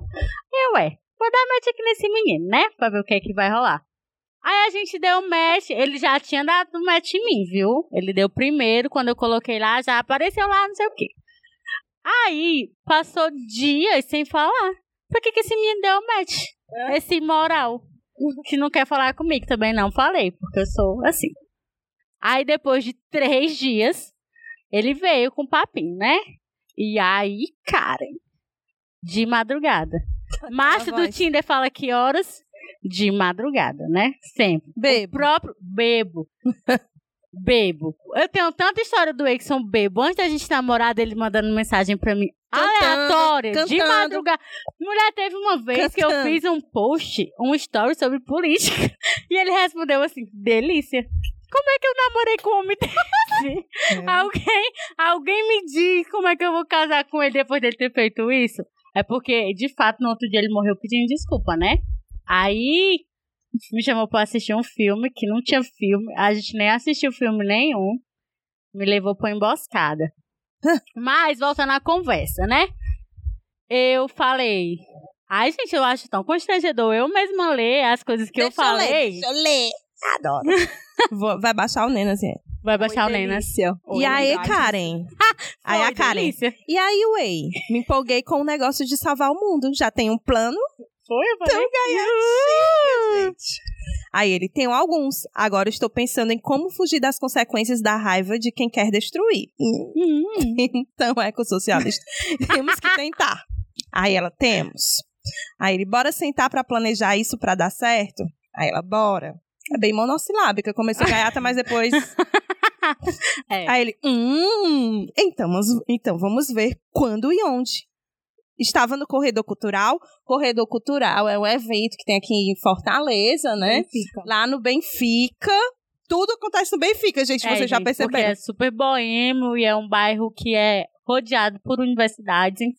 Eu, 0.54 0.74
ué, 0.76 0.92
vou 1.20 1.32
dar 1.32 1.46
match 1.54 1.68
aqui 1.68 1.84
nesse 1.84 2.08
menino, 2.08 2.48
né? 2.48 2.70
Pra 2.78 2.90
ver 2.90 3.00
o 3.00 3.04
que 3.04 3.14
é 3.16 3.20
que 3.20 3.34
vai 3.34 3.50
rolar. 3.50 3.82
Aí 4.44 4.68
a 4.68 4.70
gente 4.72 5.00
deu 5.00 5.28
match, 5.30 5.70
ele 5.70 5.98
já 5.98 6.20
tinha 6.20 6.44
dado 6.44 6.84
match 6.84 7.14
em 7.14 7.24
mim, 7.24 7.46
viu? 7.50 7.88
Ele 7.94 8.14
deu 8.14 8.30
primeiro, 8.30 8.90
quando 8.90 9.08
eu 9.08 9.16
coloquei 9.16 9.58
lá, 9.58 9.82
já 9.82 10.00
apareceu 10.00 10.46
lá, 10.48 10.68
não 10.68 10.76
sei 10.76 10.86
o 10.86 10.94
quê. 10.94 11.08
Aí, 12.04 12.70
passou 12.84 13.32
dias 13.32 14.04
sem 14.06 14.26
falar. 14.26 14.74
Por 15.10 15.22
que, 15.22 15.32
que 15.32 15.40
esse 15.40 15.56
menino 15.56 15.80
deu 15.82 16.06
match? 16.08 16.34
Esse 16.94 17.22
moral. 17.22 17.82
Que 18.46 18.58
não 18.58 18.70
quer 18.70 18.86
falar 18.86 19.14
comigo 19.14 19.46
também, 19.46 19.74
não 19.74 19.92
falei, 19.92 20.32
porque 20.32 20.60
eu 20.60 20.66
sou 20.66 21.06
assim. 21.06 21.30
Aí, 22.22 22.44
depois 22.44 22.84
de 22.84 22.94
três 23.10 23.58
dias, 23.58 24.14
ele 24.72 24.94
veio 24.94 25.32
com 25.32 25.48
papinho, 25.48 25.96
né? 25.96 26.20
E 26.78 27.00
aí, 27.00 27.46
Karen, 27.66 28.18
de 29.02 29.26
madrugada. 29.26 29.98
Macho 30.52 30.92
do 30.92 30.98
voz. 30.98 31.16
Tinder 31.16 31.44
fala 31.44 31.70
que 31.70 31.94
horas? 31.94 32.44
De 32.84 33.12
madrugada, 33.12 33.88
né? 33.90 34.14
Sempre. 34.36 34.70
O 34.76 34.80
Bebo. 34.80 35.12
próprio. 35.12 35.56
Bebo. 35.60 36.28
bebo. 37.34 37.96
Eu 38.16 38.30
tenho 38.30 38.52
tanta 38.52 38.82
história 38.82 39.14
do 39.14 39.26
Exxon 39.28 39.64
bebo. 39.64 40.02
Antes 40.02 40.18
da 40.18 40.30
gente 40.30 40.50
namorar, 40.50 40.98
ele 41.00 41.16
mandando 41.16 41.54
mensagem 41.54 41.98
pra 41.98 42.14
mim. 42.14 42.28
Cantando, 42.52 42.86
aleatória, 42.86 43.52
de 43.52 43.78
cantando. 43.78 43.88
madrugada. 43.88 44.40
Mulher, 44.80 45.12
teve 45.16 45.36
uma 45.36 45.58
vez 45.58 45.96
que 45.96 46.04
eu 46.04 46.10
Cantando. 46.10 46.30
fiz 46.30 46.44
um 46.44 46.62
post, 46.62 47.28
um 47.40 47.56
story 47.56 47.96
sobre 47.96 48.20
política. 48.20 48.76
E 49.32 49.36
ele 49.40 49.50
respondeu 49.52 50.02
assim: 50.04 50.22
delícia. 50.32 51.04
Como 51.52 51.70
é 51.70 51.80
que 51.80 51.88
eu 51.88 51.94
namorei 51.96 52.38
com 52.38 52.50
um 52.50 52.60
homem 52.60 52.78
desse? 52.80 52.94
É. 53.92 54.10
Alguém, 54.12 54.72
alguém 54.98 55.48
me 55.48 55.66
diz 55.66 56.10
como 56.10 56.28
é 56.28 56.36
que 56.36 56.44
eu 56.46 56.52
vou 56.52 56.66
casar 56.66 57.04
com 57.06 57.22
ele 57.22 57.34
depois 57.34 57.60
dele 57.62 57.76
ter 57.76 57.92
feito 57.92 58.32
isso? 58.32 58.64
É 58.96 59.02
porque, 59.02 59.54
de 59.56 59.74
fato, 59.74 59.98
no 60.00 60.10
outro 60.10 60.30
dia 60.30 60.40
ele 60.40 60.54
morreu 60.54 60.76
pedindo 60.80 61.08
desculpa, 61.08 61.58
né? 61.58 61.78
Aí 62.28 63.00
me 63.72 63.84
chamou 63.84 64.08
pra 64.08 64.24
assistir 64.24 64.56
um 64.56 64.64
filme 64.64 65.10
que 65.14 65.28
não 65.28 65.42
tinha 65.42 65.62
filme. 65.64 66.14
A 66.18 66.34
gente 66.34 66.58
nem 66.58 66.70
assistiu 66.70 67.12
filme 67.12 67.46
nenhum. 67.46 67.98
Me 68.74 68.86
levou 68.86 69.16
pra 69.16 69.32
emboscada. 69.32 70.12
Mas, 70.96 71.40
voltando 71.40 71.72
à 71.72 71.80
conversa, 71.80 72.48
né? 72.48 72.68
Eu 73.70 74.08
falei. 74.08 74.78
Ai, 75.30 75.52
gente, 75.52 75.76
eu 75.76 75.84
acho 75.84 76.08
tão 76.10 76.24
constrangedor 76.24 76.94
eu 76.94 77.08
mesma 77.08 77.54
ler 77.54 77.84
as 77.86 78.04
coisas 78.04 78.30
que 78.30 78.42
eu 78.42 78.50
Deixa 78.50 78.74
ler, 78.74 78.88
falei. 78.88 79.12
deixa 79.12 79.28
eu 79.28 79.32
ler. 79.44 79.70
Adoro. 80.16 80.50
Vou- 81.12 81.40
vai 81.42 81.54
baixar 81.54 81.86
o 81.88 81.90
Nena, 81.90 82.12
assim. 82.14 82.34
Vai 82.64 82.78
baixar 82.78 83.04
o 83.04 83.08
Oi, 83.08 83.14
Nenas. 83.14 83.46
delícia. 83.46 83.74
E 83.94 84.06
aí. 84.06 84.36
Karen? 84.46 85.06
aí 85.66 85.82
a 85.82 85.94
Karen. 85.94 86.16
delícia. 86.22 86.54
E 86.68 86.78
aí, 86.78 87.02
Way? 87.18 87.42
Me 87.72 87.80
empolguei 87.80 88.22
com 88.24 88.42
o 88.42 88.44
negócio 88.46 88.86
de 88.86 88.96
salvar 88.96 89.32
o 89.32 89.36
mundo. 89.36 89.70
Já 89.76 89.90
tem 89.92 90.10
um 90.10 90.18
plano? 90.18 90.58
Foi, 91.08 91.26
eu 91.26 91.38
falei. 91.38 91.68
ganhadinha, 91.70 93.26
gente. 93.26 93.62
Aí 94.14 94.32
ele 94.32 94.48
tem 94.48 94.66
alguns. 94.66 95.24
Agora 95.34 95.68
estou 95.68 95.90
pensando 95.90 96.32
em 96.32 96.40
como 96.40 96.70
fugir 96.70 97.00
das 97.00 97.18
consequências 97.18 97.82
da 97.82 97.96
raiva 97.96 98.38
de 98.38 98.52
quem 98.52 98.70
quer 98.70 98.90
destruir. 98.90 99.48
Hum. 99.60 100.24
Então, 100.96 101.16
ecossocialista. 101.22 102.04
temos 102.54 102.76
que 102.76 102.96
tentar. 102.96 103.44
Aí 103.92 104.16
ela, 104.16 104.32
temos. 104.32 105.04
Aí 105.60 105.76
ele, 105.76 105.86
bora 105.86 106.12
sentar 106.12 106.50
pra 106.50 106.64
planejar 106.64 107.18
isso 107.18 107.38
pra 107.38 107.56
dar 107.56 107.70
certo? 107.70 108.24
Aí 108.56 108.70
ela, 108.70 108.82
bora. 108.82 109.34
É 109.74 109.78
bem 109.78 109.94
monossilábica. 109.94 110.74
Comecei 110.74 111.06
gaiata, 111.08 111.42
mas 111.42 111.56
depois. 111.56 111.92
É. 113.50 113.66
Aí 113.70 113.82
ele, 113.82 113.98
hum, 114.04 115.06
então, 115.18 115.50
então 115.88 116.18
vamos 116.18 116.48
ver 116.48 116.78
quando 116.92 117.32
e 117.32 117.42
onde. 117.46 117.88
Estava 118.60 118.96
no 118.96 119.06
Corredor 119.08 119.44
Cultural. 119.44 119.98
Corredor 120.24 120.68
Cultural 120.68 121.28
é 121.28 121.38
um 121.40 121.46
evento 121.46 121.96
que 121.98 122.06
tem 122.06 122.18
aqui 122.18 122.34
em 122.52 122.56
Fortaleza, 122.62 123.56
né? 123.56 123.82
Benfica. 123.82 124.22
Lá 124.26 124.46
no 124.48 124.60
Benfica. 124.62 125.52
Tudo 126.08 126.34
acontece 126.34 126.72
no 126.74 126.80
Benfica, 126.80 127.26
gente, 127.26 127.46
É, 127.48 127.56
vocês 127.56 127.70
já 127.70 127.78
gente, 127.78 127.86
Porque 127.86 127.96
perceberam. 127.96 128.30
é 128.32 128.36
super 128.36 128.72
boêmio 128.72 129.58
e 129.58 129.64
é 129.64 129.76
um 129.76 129.88
bairro 129.88 130.32
que 130.36 130.54
é 130.54 130.86
rodeado 131.08 131.60
por 131.64 131.80
universidades. 131.80 132.62
enfim. 132.62 132.78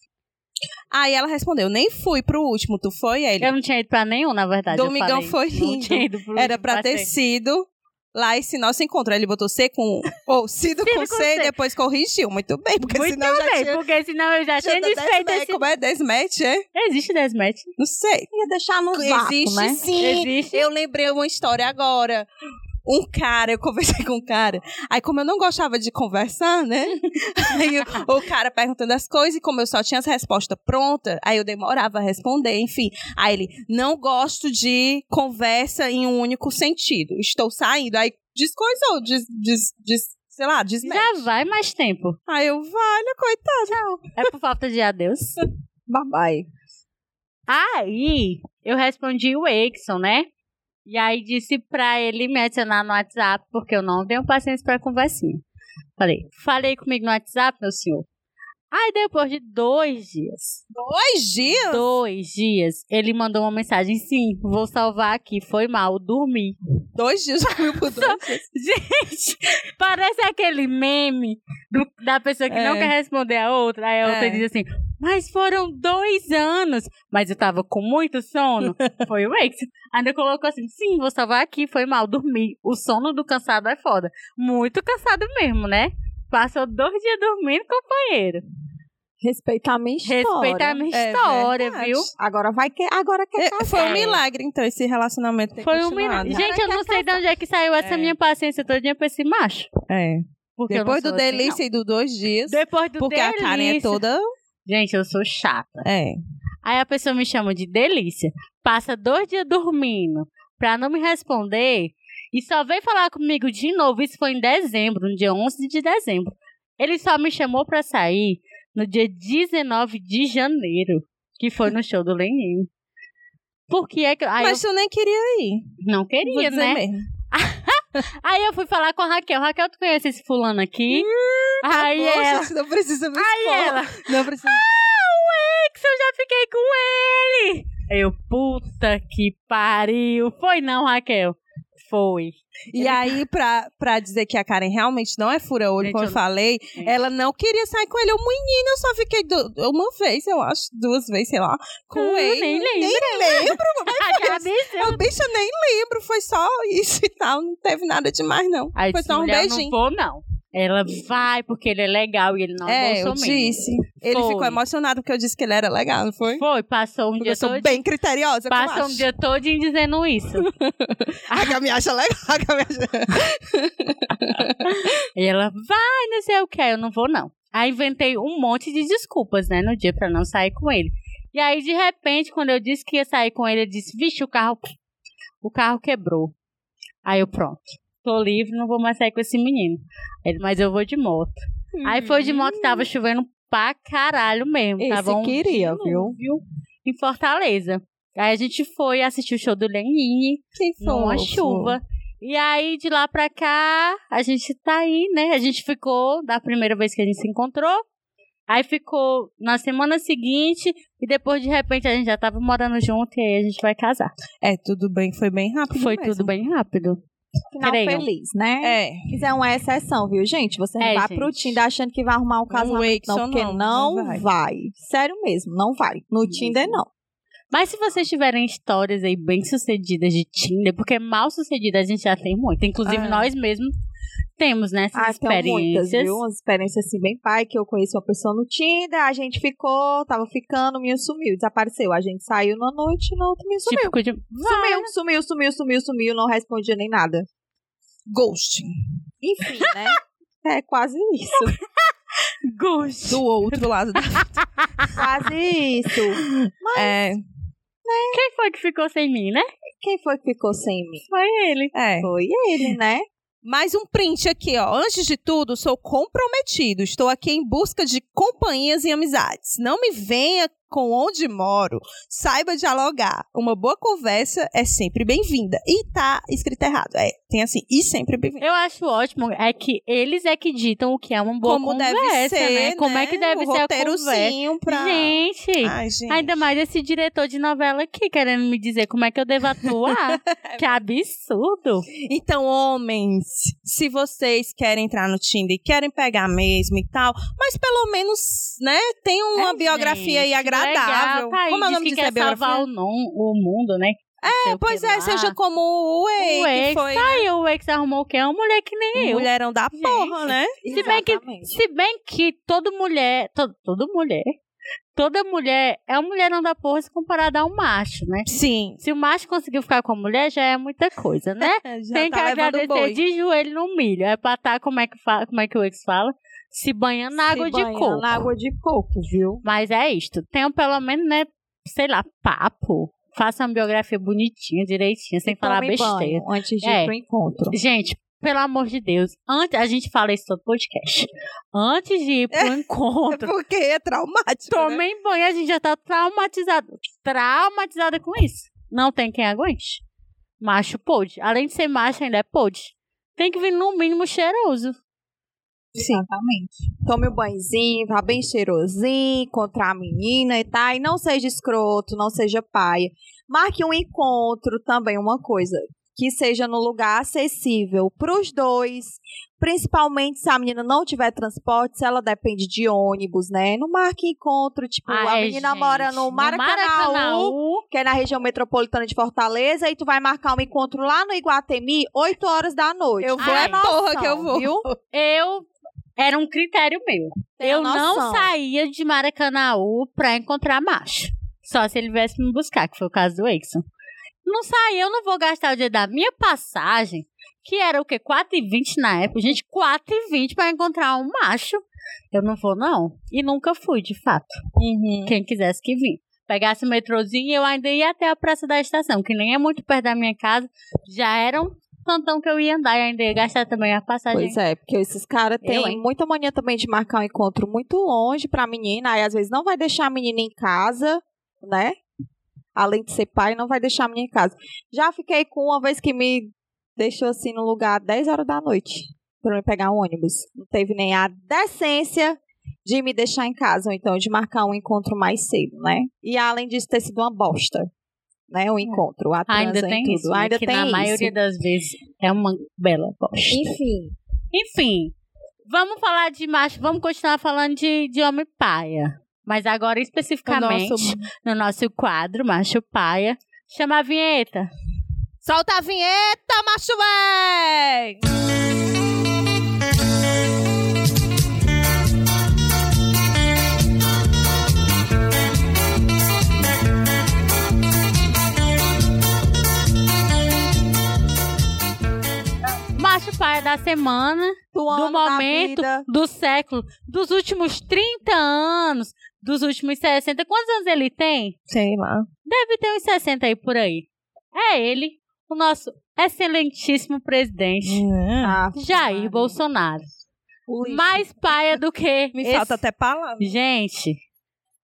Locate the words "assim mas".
74.46-75.30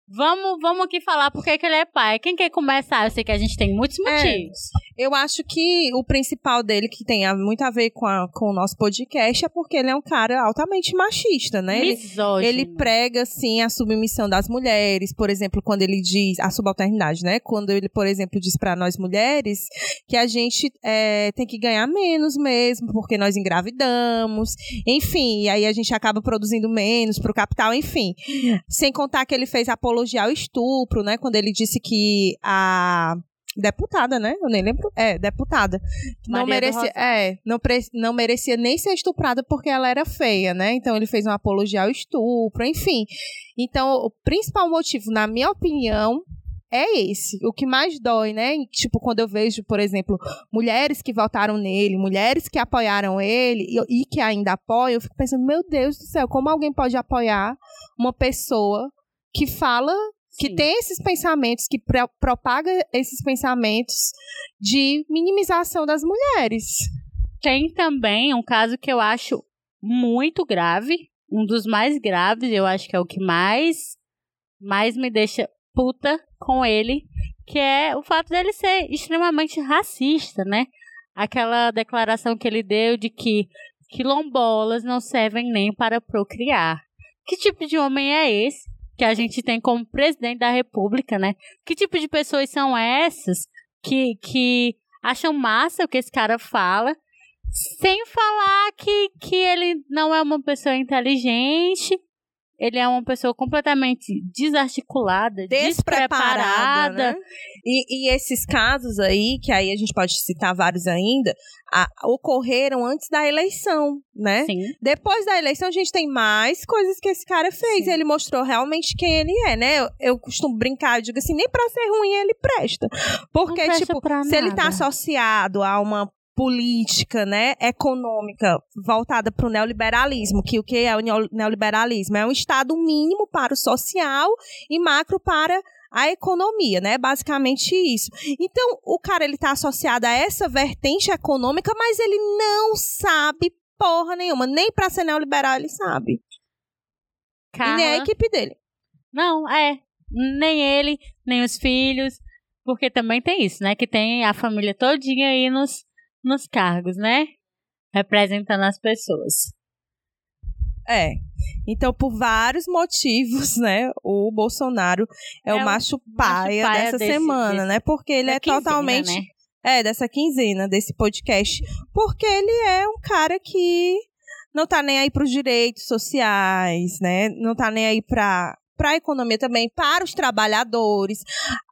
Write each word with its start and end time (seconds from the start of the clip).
vamos, 0.07 0.59
vamos 0.61 0.85
aqui 0.85 1.01
falar 1.01 1.29
por 1.31 1.43
que 1.43 1.57
que 1.57 1.65
ele 1.65 1.75
é 1.75 1.85
pai. 1.85 2.19
Quem 2.19 2.35
quer 2.35 2.49
começar? 2.49 3.05
Eu 3.05 3.11
sei 3.11 3.23
que 3.23 3.31
a 3.31 3.37
gente 3.37 3.55
tem 3.57 3.75
muitos 3.75 3.97
É. 3.99 4.03
motivos. 4.03 4.59
Eu 4.97 5.13
acho 5.13 5.43
que 5.43 5.91
o 5.93 6.03
principal 6.03 6.63
dele, 6.63 6.87
que 6.87 7.03
tem 7.05 7.21
muito 7.35 7.61
a 7.61 7.69
ver 7.69 7.91
com, 7.91 8.07
a- 8.07 8.27
com 8.33 8.49
o 8.49 8.53
nosso 8.53 8.75
podcast, 8.75 9.45
é 9.45 9.49
porque 9.49 9.77
ele 9.77 9.89
é 9.91 9.95
um 9.95 10.01
cara 10.01 10.41
altamente 10.43 10.95
machista, 10.95 11.61
né? 11.61 11.79
Ele, 11.81 11.95
Misógino. 11.97 12.47
ele 12.49 12.65
prega, 12.65 13.21
assim, 13.21 13.61
a 13.61 13.69
submissão 13.69 14.27
das 14.27 14.47
mulheres, 14.49 15.13
por 15.13 15.29
exemplo, 15.29 15.61
quando 15.61 15.83
ele 15.83 16.01
diz 16.01 16.39
a 16.39 16.49
subalternidade, 16.49 17.21
né? 17.23 17.39
Quando 17.39 17.69
ele, 17.69 17.87
por 17.89 18.07
exemplo, 18.07 18.39
diz 18.39 18.57
pra 18.57 18.75
nós 18.75 18.97
mulheres 18.97 19.67
que 20.07 20.17
a 20.17 20.25
gente 20.25 20.71
é, 20.83 21.31
tem 21.33 21.45
que 21.45 21.59
ganhar 21.59 21.85
menos 21.85 22.35
mesmo, 22.35 22.91
porque 22.91 23.17
nós 23.19 23.35
engravidamos, 23.35 24.55
enfim, 24.87 25.43
e 25.43 25.49
aí 25.49 25.65
a 25.65 25.73
gente 25.73 25.93
acaba 25.93 26.21
produzindo 26.23 26.67
menos 26.67 27.19
pro 27.19 27.33
capital, 27.35 27.71
enfim. 27.73 28.15
Sem 28.67 28.91
contar 28.91 29.25
que 29.27 29.35
ele 29.35 29.45
fez 29.45 29.69
apologia 29.69 29.96
ao 30.17 30.31
estupro, 30.31 31.03
né? 31.03 31.17
Quando 31.17 31.35
ele 31.35 31.51
disse 31.51 31.79
que 31.79 32.35
a 32.43 33.15
deputada, 33.57 34.19
né? 34.19 34.35
Eu 34.41 34.49
nem 34.49 34.61
lembro. 34.61 34.91
É, 34.95 35.17
deputada. 35.17 35.81
não 36.27 36.45
Maria 36.45 36.45
do 36.45 36.49
merecia, 36.49 36.91
é, 36.95 37.37
não, 37.45 37.57
pre- 37.59 37.87
não 37.93 38.13
merecia 38.13 38.55
nem 38.55 38.77
ser 38.77 38.93
estuprada 38.93 39.43
porque 39.43 39.69
ela 39.69 39.89
era 39.89 40.05
feia, 40.05 40.53
né? 40.53 40.73
Então 40.73 40.95
ele 40.95 41.07
fez 41.07 41.25
uma 41.25 41.35
apologia 41.35 41.83
ao 41.83 41.89
estupro, 41.89 42.63
enfim. 42.63 43.05
Então, 43.57 43.89
o 43.93 44.11
principal 44.23 44.69
motivo, 44.69 45.11
na 45.11 45.25
minha 45.25 45.49
opinião, 45.49 46.21
é 46.71 46.99
esse. 46.99 47.39
O 47.45 47.51
que 47.51 47.65
mais 47.65 47.99
dói, 47.99 48.33
né? 48.33 48.53
Tipo, 48.71 48.99
quando 48.99 49.19
eu 49.19 49.27
vejo, 49.27 49.63
por 49.63 49.79
exemplo, 49.79 50.17
mulheres 50.51 51.01
que 51.01 51.13
votaram 51.13 51.57
nele, 51.57 51.97
mulheres 51.97 52.47
que 52.47 52.59
apoiaram 52.59 53.19
ele 53.19 53.65
e, 53.67 54.01
e 54.01 54.05
que 54.05 54.19
ainda 54.19 54.53
apoiam, 54.53 54.95
eu 54.95 55.01
fico 55.01 55.15
pensando, 55.15 55.45
meu 55.45 55.63
Deus 55.67 55.97
do 55.97 56.03
céu, 56.03 56.27
como 56.27 56.49
alguém 56.49 56.71
pode 56.71 56.95
apoiar 56.95 57.57
uma 57.97 58.13
pessoa 58.13 58.91
que 59.37 59.45
fala 59.45 59.93
que 60.39 60.47
Sim. 60.47 60.55
tem 60.55 60.79
esses 60.79 61.01
pensamentos, 61.01 61.65
que 61.69 61.79
pro- 61.79 62.09
propaga 62.19 62.71
esses 62.91 63.21
pensamentos 63.23 64.11
de 64.59 65.05
minimização 65.09 65.85
das 65.85 66.01
mulheres. 66.03 66.65
Tem 67.41 67.71
também 67.71 68.33
um 68.33 68.41
caso 68.41 68.77
que 68.77 68.91
eu 68.91 68.99
acho 68.99 69.43
muito 69.81 70.43
grave, 70.43 71.09
um 71.31 71.45
dos 71.45 71.65
mais 71.65 71.99
graves, 71.99 72.51
eu 72.51 72.65
acho 72.65 72.87
que 72.87 72.95
é 72.95 72.99
o 72.99 73.05
que 73.05 73.19
mais 73.19 73.95
mais 74.59 74.97
me 74.97 75.11
deixa 75.11 75.47
puta 75.71 76.19
com 76.39 76.65
ele, 76.65 77.03
que 77.45 77.59
é 77.59 77.95
o 77.95 78.01
fato 78.01 78.29
dele 78.29 78.51
ser 78.51 78.91
extremamente 78.91 79.61
racista, 79.61 80.43
né? 80.43 80.65
Aquela 81.13 81.69
declaração 81.69 82.35
que 82.35 82.47
ele 82.47 82.63
deu 82.63 82.97
de 82.97 83.11
que 83.11 83.47
quilombolas 83.89 84.83
não 84.83 84.99
servem 84.99 85.51
nem 85.51 85.71
para 85.71 86.01
procriar. 86.01 86.81
Que 87.27 87.37
tipo 87.37 87.67
de 87.67 87.77
homem 87.77 88.11
é 88.11 88.31
esse 88.31 88.67
que 88.97 89.05
a 89.05 89.13
gente 89.13 89.43
tem 89.43 89.61
como 89.61 89.85
presidente 89.85 90.39
da 90.39 90.49
República, 90.49 91.19
né? 91.19 91.35
Que 91.65 91.75
tipo 91.75 91.99
de 91.99 92.07
pessoas 92.07 92.49
são 92.49 92.75
essas 92.75 93.47
que, 93.81 94.15
que 94.15 94.75
acham 95.03 95.31
massa 95.31 95.85
o 95.85 95.87
que 95.87 95.97
esse 95.97 96.11
cara 96.11 96.39
fala, 96.39 96.95
sem 97.79 98.05
falar 98.07 98.71
que, 98.75 99.09
que 99.19 99.35
ele 99.35 99.83
não 99.89 100.13
é 100.13 100.21
uma 100.21 100.41
pessoa 100.41 100.75
inteligente, 100.75 101.97
ele 102.59 102.77
é 102.79 102.87
uma 102.87 103.03
pessoa 103.03 103.33
completamente 103.33 104.21
desarticulada, 104.33 105.47
despreparada. 105.47 107.11
né? 107.11 107.15
E, 107.65 108.07
e 108.07 108.09
esses 108.13 108.45
casos 108.45 108.99
aí, 108.99 109.39
que 109.41 109.51
aí 109.51 109.71
a 109.71 109.75
gente 109.75 109.93
pode 109.93 110.13
citar 110.19 110.55
vários 110.55 110.87
ainda, 110.87 111.33
a- 111.71 111.87
ocorreram 112.05 112.85
antes 112.85 113.09
da 113.09 113.27
eleição, 113.27 113.99
né? 114.15 114.45
Sim. 114.45 114.61
Depois 114.81 115.25
da 115.25 115.37
eleição, 115.37 115.67
a 115.67 115.71
gente 115.71 115.91
tem 115.91 116.07
mais 116.07 116.65
coisas 116.65 116.99
que 116.99 117.09
esse 117.09 117.25
cara 117.25 117.51
fez. 117.51 117.85
Sim. 117.85 117.91
Ele 117.91 118.03
mostrou 118.03 118.43
realmente 118.43 118.95
quem 118.97 119.19
ele 119.19 119.33
é, 119.47 119.55
né? 119.55 119.79
Eu, 119.79 119.89
eu 119.99 120.19
costumo 120.19 120.57
brincar, 120.57 120.97
eu 120.99 121.01
digo 121.03 121.17
assim, 121.19 121.33
nem 121.35 121.47
pra 121.49 121.67
ser 121.69 121.87
ruim 121.89 122.11
ele 122.13 122.33
presta. 122.35 122.87
Porque, 123.31 123.65
presta 123.65 123.85
tipo, 123.85 124.01
se 124.27 124.35
ele 124.35 124.53
tá 124.55 124.67
associado 124.69 125.61
a 125.61 125.79
uma 125.79 126.11
política, 126.37 127.25
né, 127.25 127.55
econômica 127.59 128.61
voltada 128.85 129.31
para 129.31 129.47
o 129.47 129.49
neoliberalismo, 129.49 130.43
que 130.43 130.59
o 130.59 130.63
que 130.63 130.77
é 130.77 130.95
o 130.95 130.99
neo- 130.99 131.27
neoliberalismo? 131.31 132.15
É 132.15 132.23
um 132.27 132.31
estado 132.31 132.77
mínimo 132.77 133.27
para 133.27 133.53
o 133.53 133.57
social 133.57 134.29
e 134.69 134.79
macro 134.79 135.19
para 135.19 135.59
a 135.91 136.11
economia, 136.11 136.79
né? 136.79 136.95
Basicamente 136.99 137.73
isso. 137.75 138.11
Então, 138.39 138.77
o 138.83 138.99
cara 138.99 139.25
ele 139.25 139.37
tá 139.37 139.51
associado 139.51 140.05
a 140.05 140.11
essa 140.11 140.47
vertente 140.47 141.09
econômica, 141.09 141.73
mas 141.75 141.97
ele 141.97 142.17
não 142.37 142.75
sabe 142.75 143.51
porra 143.79 144.15
nenhuma, 144.15 144.45
nem 144.45 144.71
para 144.71 144.91
ser 144.91 145.03
neoliberal 145.05 145.55
ele 145.55 145.69
sabe. 145.69 146.21
E 147.55 147.75
nem 147.77 147.85
a 147.85 147.97
equipe 147.97 148.29
dele. 148.29 148.55
Não, 149.11 149.49
é. 149.49 149.79
Nem 150.39 150.61
ele, 150.61 150.99
nem 151.25 151.43
os 151.43 151.57
filhos. 151.57 152.19
Porque 152.63 152.91
também 152.91 153.21
tem 153.21 153.43
isso, 153.43 153.63
né? 153.63 153.73
Que 153.75 153.87
tem 153.87 154.25
a 154.25 154.33
família 154.33 154.75
todinha 154.75 155.29
aí 155.29 155.49
nos, 155.49 155.85
nos 156.27 156.45
cargos, 156.47 156.97
né? 156.97 157.25
Representando 157.93 158.63
as 158.63 158.79
pessoas. 158.79 159.53
É. 160.87 161.13
Então, 161.67 161.93
por 161.93 162.17
vários 162.17 162.65
motivos, 162.67 163.57
né, 163.57 163.91
o 164.03 164.31
Bolsonaro 164.31 165.05
é, 165.45 165.51
É 165.51 165.53
o 165.55 165.65
macho 165.65 165.99
paia, 166.15 166.65
paia 166.65 166.83
dessa 166.85 166.97
desse- 166.97 167.13
semana, 167.13 167.53
desse- 167.53 167.67
né? 167.67 167.79
Porque 167.79 168.13
ele 168.13 168.31
é 168.31 168.39
quinzena, 168.39 168.61
totalmente 168.63 169.13
né? 169.13 169.21
É, 169.63 169.83
dessa 169.83 170.07
quinzena, 170.07 170.67
desse 170.67 170.93
podcast. 170.93 171.61
Porque 171.93 172.25
ele 172.25 172.51
é 172.69 172.87
um 172.87 172.99
cara 173.01 173.37
que 173.39 173.97
não 174.53 174.65
tá 174.65 174.81
nem 174.81 174.99
aí 174.99 175.11
pros 175.11 175.29
direitos 175.29 175.85
sociais, 175.85 176.99
né? 177.01 177.27
Não 177.29 177.53
tá 177.53 177.69
nem 177.69 177.85
aí 177.85 178.01
pra, 178.77 178.87
pra 178.89 178.95
economia 178.95 179.37
também, 179.37 179.69
para 179.75 180.03
os 180.03 180.13
trabalhadores. 180.13 181.19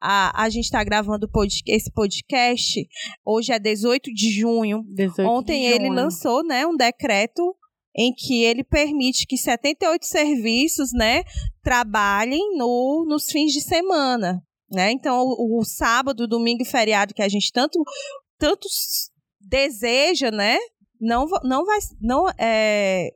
A, 0.02 0.44
a 0.44 0.50
gente 0.50 0.70
tá 0.70 0.84
gravando 0.84 1.30
pod- 1.30 1.62
esse 1.68 1.91
podcast, 1.91 2.88
hoje 3.26 3.54
é 3.54 3.60
18 3.60 4.12
de 4.13 4.32
junho. 4.32 4.84
18 4.94 5.15
de 5.15 5.22
Ontem 5.28 5.65
ele 5.65 5.86
junho. 5.88 5.94
lançou, 5.94 6.43
né, 6.43 6.66
um 6.66 6.76
decreto 6.76 7.56
em 7.97 8.14
que 8.14 8.43
ele 8.43 8.64
permite 8.64 9.26
que 9.26 9.38
78 9.38 10.06
serviços, 10.06 10.91
né, 10.93 11.24
trabalhem 11.64 12.58
no, 12.58 13.06
nos 13.08 13.32
fins 13.32 13.53
de 13.53 13.62
semana, 13.62 14.41
né? 14.70 14.91
Então, 14.91 15.22
o, 15.24 15.60
o 15.62 15.64
sábado, 15.64 16.28
domingo 16.28 16.62
e 16.62 16.66
feriado 16.66 17.14
que 17.14 17.22
a 17.22 17.30
gente 17.30 17.51
tanto 17.53 17.80
tanto 18.38 18.68
deseja, 19.39 20.30
né, 20.32 20.58
não, 20.99 21.26
não 21.43 21.66
vai. 21.66 21.78
Não, 22.01 22.28
é, 22.38 23.10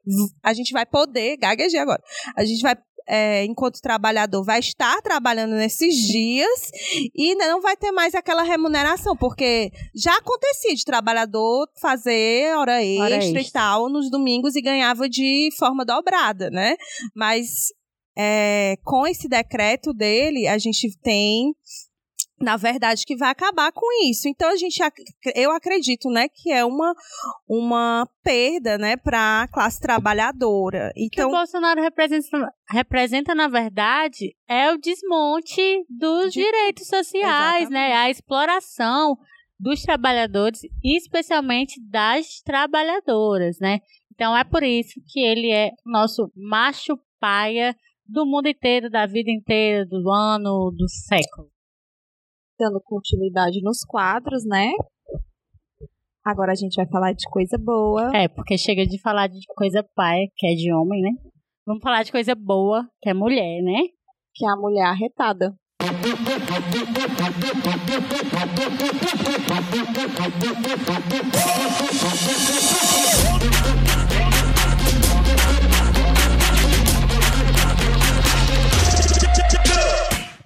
a 0.43 0.53
gente 0.53 0.71
vai 0.71 0.85
poder, 0.85 1.37
gaguejei 1.37 1.79
agora. 1.79 2.01
A 2.35 2.45
gente 2.45 2.61
vai 2.61 2.75
é, 3.09 3.43
enquanto 3.43 3.81
trabalhador, 3.81 4.43
vai 4.43 4.59
estar 4.59 5.01
trabalhando 5.01 5.55
nesses 5.55 5.95
dias 5.95 6.71
e 7.15 7.33
não 7.35 7.59
vai 7.59 7.75
ter 7.75 7.91
mais 7.91 8.13
aquela 8.13 8.43
remuneração, 8.43 9.17
porque 9.17 9.71
já 9.95 10.15
acontecia 10.15 10.75
de 10.75 10.85
trabalhador 10.85 11.67
fazer 11.81 12.55
hora 12.55 12.83
extra, 12.83 13.03
hora 13.03 13.15
extra. 13.15 13.41
e 13.41 13.51
tal 13.51 13.89
nos 13.89 14.11
domingos 14.11 14.55
e 14.55 14.61
ganhava 14.61 15.09
de 15.09 15.49
forma 15.57 15.83
dobrada, 15.83 16.51
né? 16.51 16.75
Mas 17.15 17.73
é, 18.15 18.77
com 18.83 19.07
esse 19.07 19.27
decreto 19.27 19.91
dele, 19.91 20.47
a 20.47 20.59
gente 20.59 20.95
tem 21.01 21.55
na 22.41 22.55
verdade, 22.55 23.05
que 23.05 23.15
vai 23.15 23.29
acabar 23.29 23.71
com 23.71 23.85
isso. 24.09 24.27
Então, 24.27 24.49
a 24.49 24.55
gente, 24.55 24.79
eu 25.35 25.51
acredito, 25.51 26.09
né, 26.09 26.27
que 26.29 26.51
é 26.51 26.63
uma, 26.63 26.93
uma 27.47 28.07
perda, 28.23 28.77
né, 28.77 28.95
para 28.95 29.43
a 29.43 29.47
classe 29.47 29.79
trabalhadora. 29.79 30.91
Então, 30.95 31.29
que 31.29 31.35
o 31.35 31.37
Bolsonaro 31.37 31.81
representa, 31.81 32.53
representa, 32.69 33.35
na 33.35 33.47
verdade, 33.47 34.35
é 34.47 34.71
o 34.71 34.77
desmonte 34.77 35.85
dos 35.89 36.33
de, 36.33 36.41
direitos 36.41 36.87
sociais, 36.87 37.63
exatamente. 37.63 37.71
né, 37.71 37.93
a 37.93 38.09
exploração 38.09 39.17
dos 39.59 39.81
trabalhadores, 39.81 40.61
especialmente 40.83 41.81
das 41.89 42.41
trabalhadoras, 42.41 43.59
né. 43.59 43.79
Então, 44.13 44.35
é 44.35 44.43
por 44.43 44.63
isso 44.63 45.01
que 45.07 45.19
ele 45.19 45.51
é 45.51 45.71
nosso 45.85 46.31
macho 46.35 46.97
paia 47.19 47.75
do 48.05 48.25
mundo 48.25 48.47
inteiro, 48.47 48.89
da 48.89 49.05
vida 49.05 49.29
inteira, 49.29 49.85
do 49.85 50.09
ano, 50.09 50.71
do 50.71 50.87
século 50.89 51.49
dando 52.59 52.81
continuidade 52.83 53.61
nos 53.63 53.79
quadros, 53.87 54.45
né? 54.45 54.71
Agora 56.25 56.51
a 56.51 56.55
gente 56.55 56.75
vai 56.75 56.85
falar 56.87 57.13
de 57.13 57.27
coisa 57.29 57.57
boa. 57.57 58.11
É, 58.13 58.27
porque 58.27 58.57
chega 58.57 58.85
de 58.85 59.01
falar 59.01 59.27
de 59.27 59.39
coisa 59.55 59.83
pai, 59.95 60.27
que 60.35 60.45
é 60.45 60.53
de 60.53 60.71
homem, 60.73 61.01
né? 61.01 61.11
Vamos 61.65 61.81
falar 61.81 62.03
de 62.03 62.11
coisa 62.11 62.35
boa, 62.35 62.85
que 63.01 63.09
é 63.09 63.13
mulher, 63.13 63.61
né? 63.63 63.79
Que 64.35 64.45
é 64.45 64.49
a 64.49 64.57
mulher 64.57 64.85
arretada. 64.85 65.55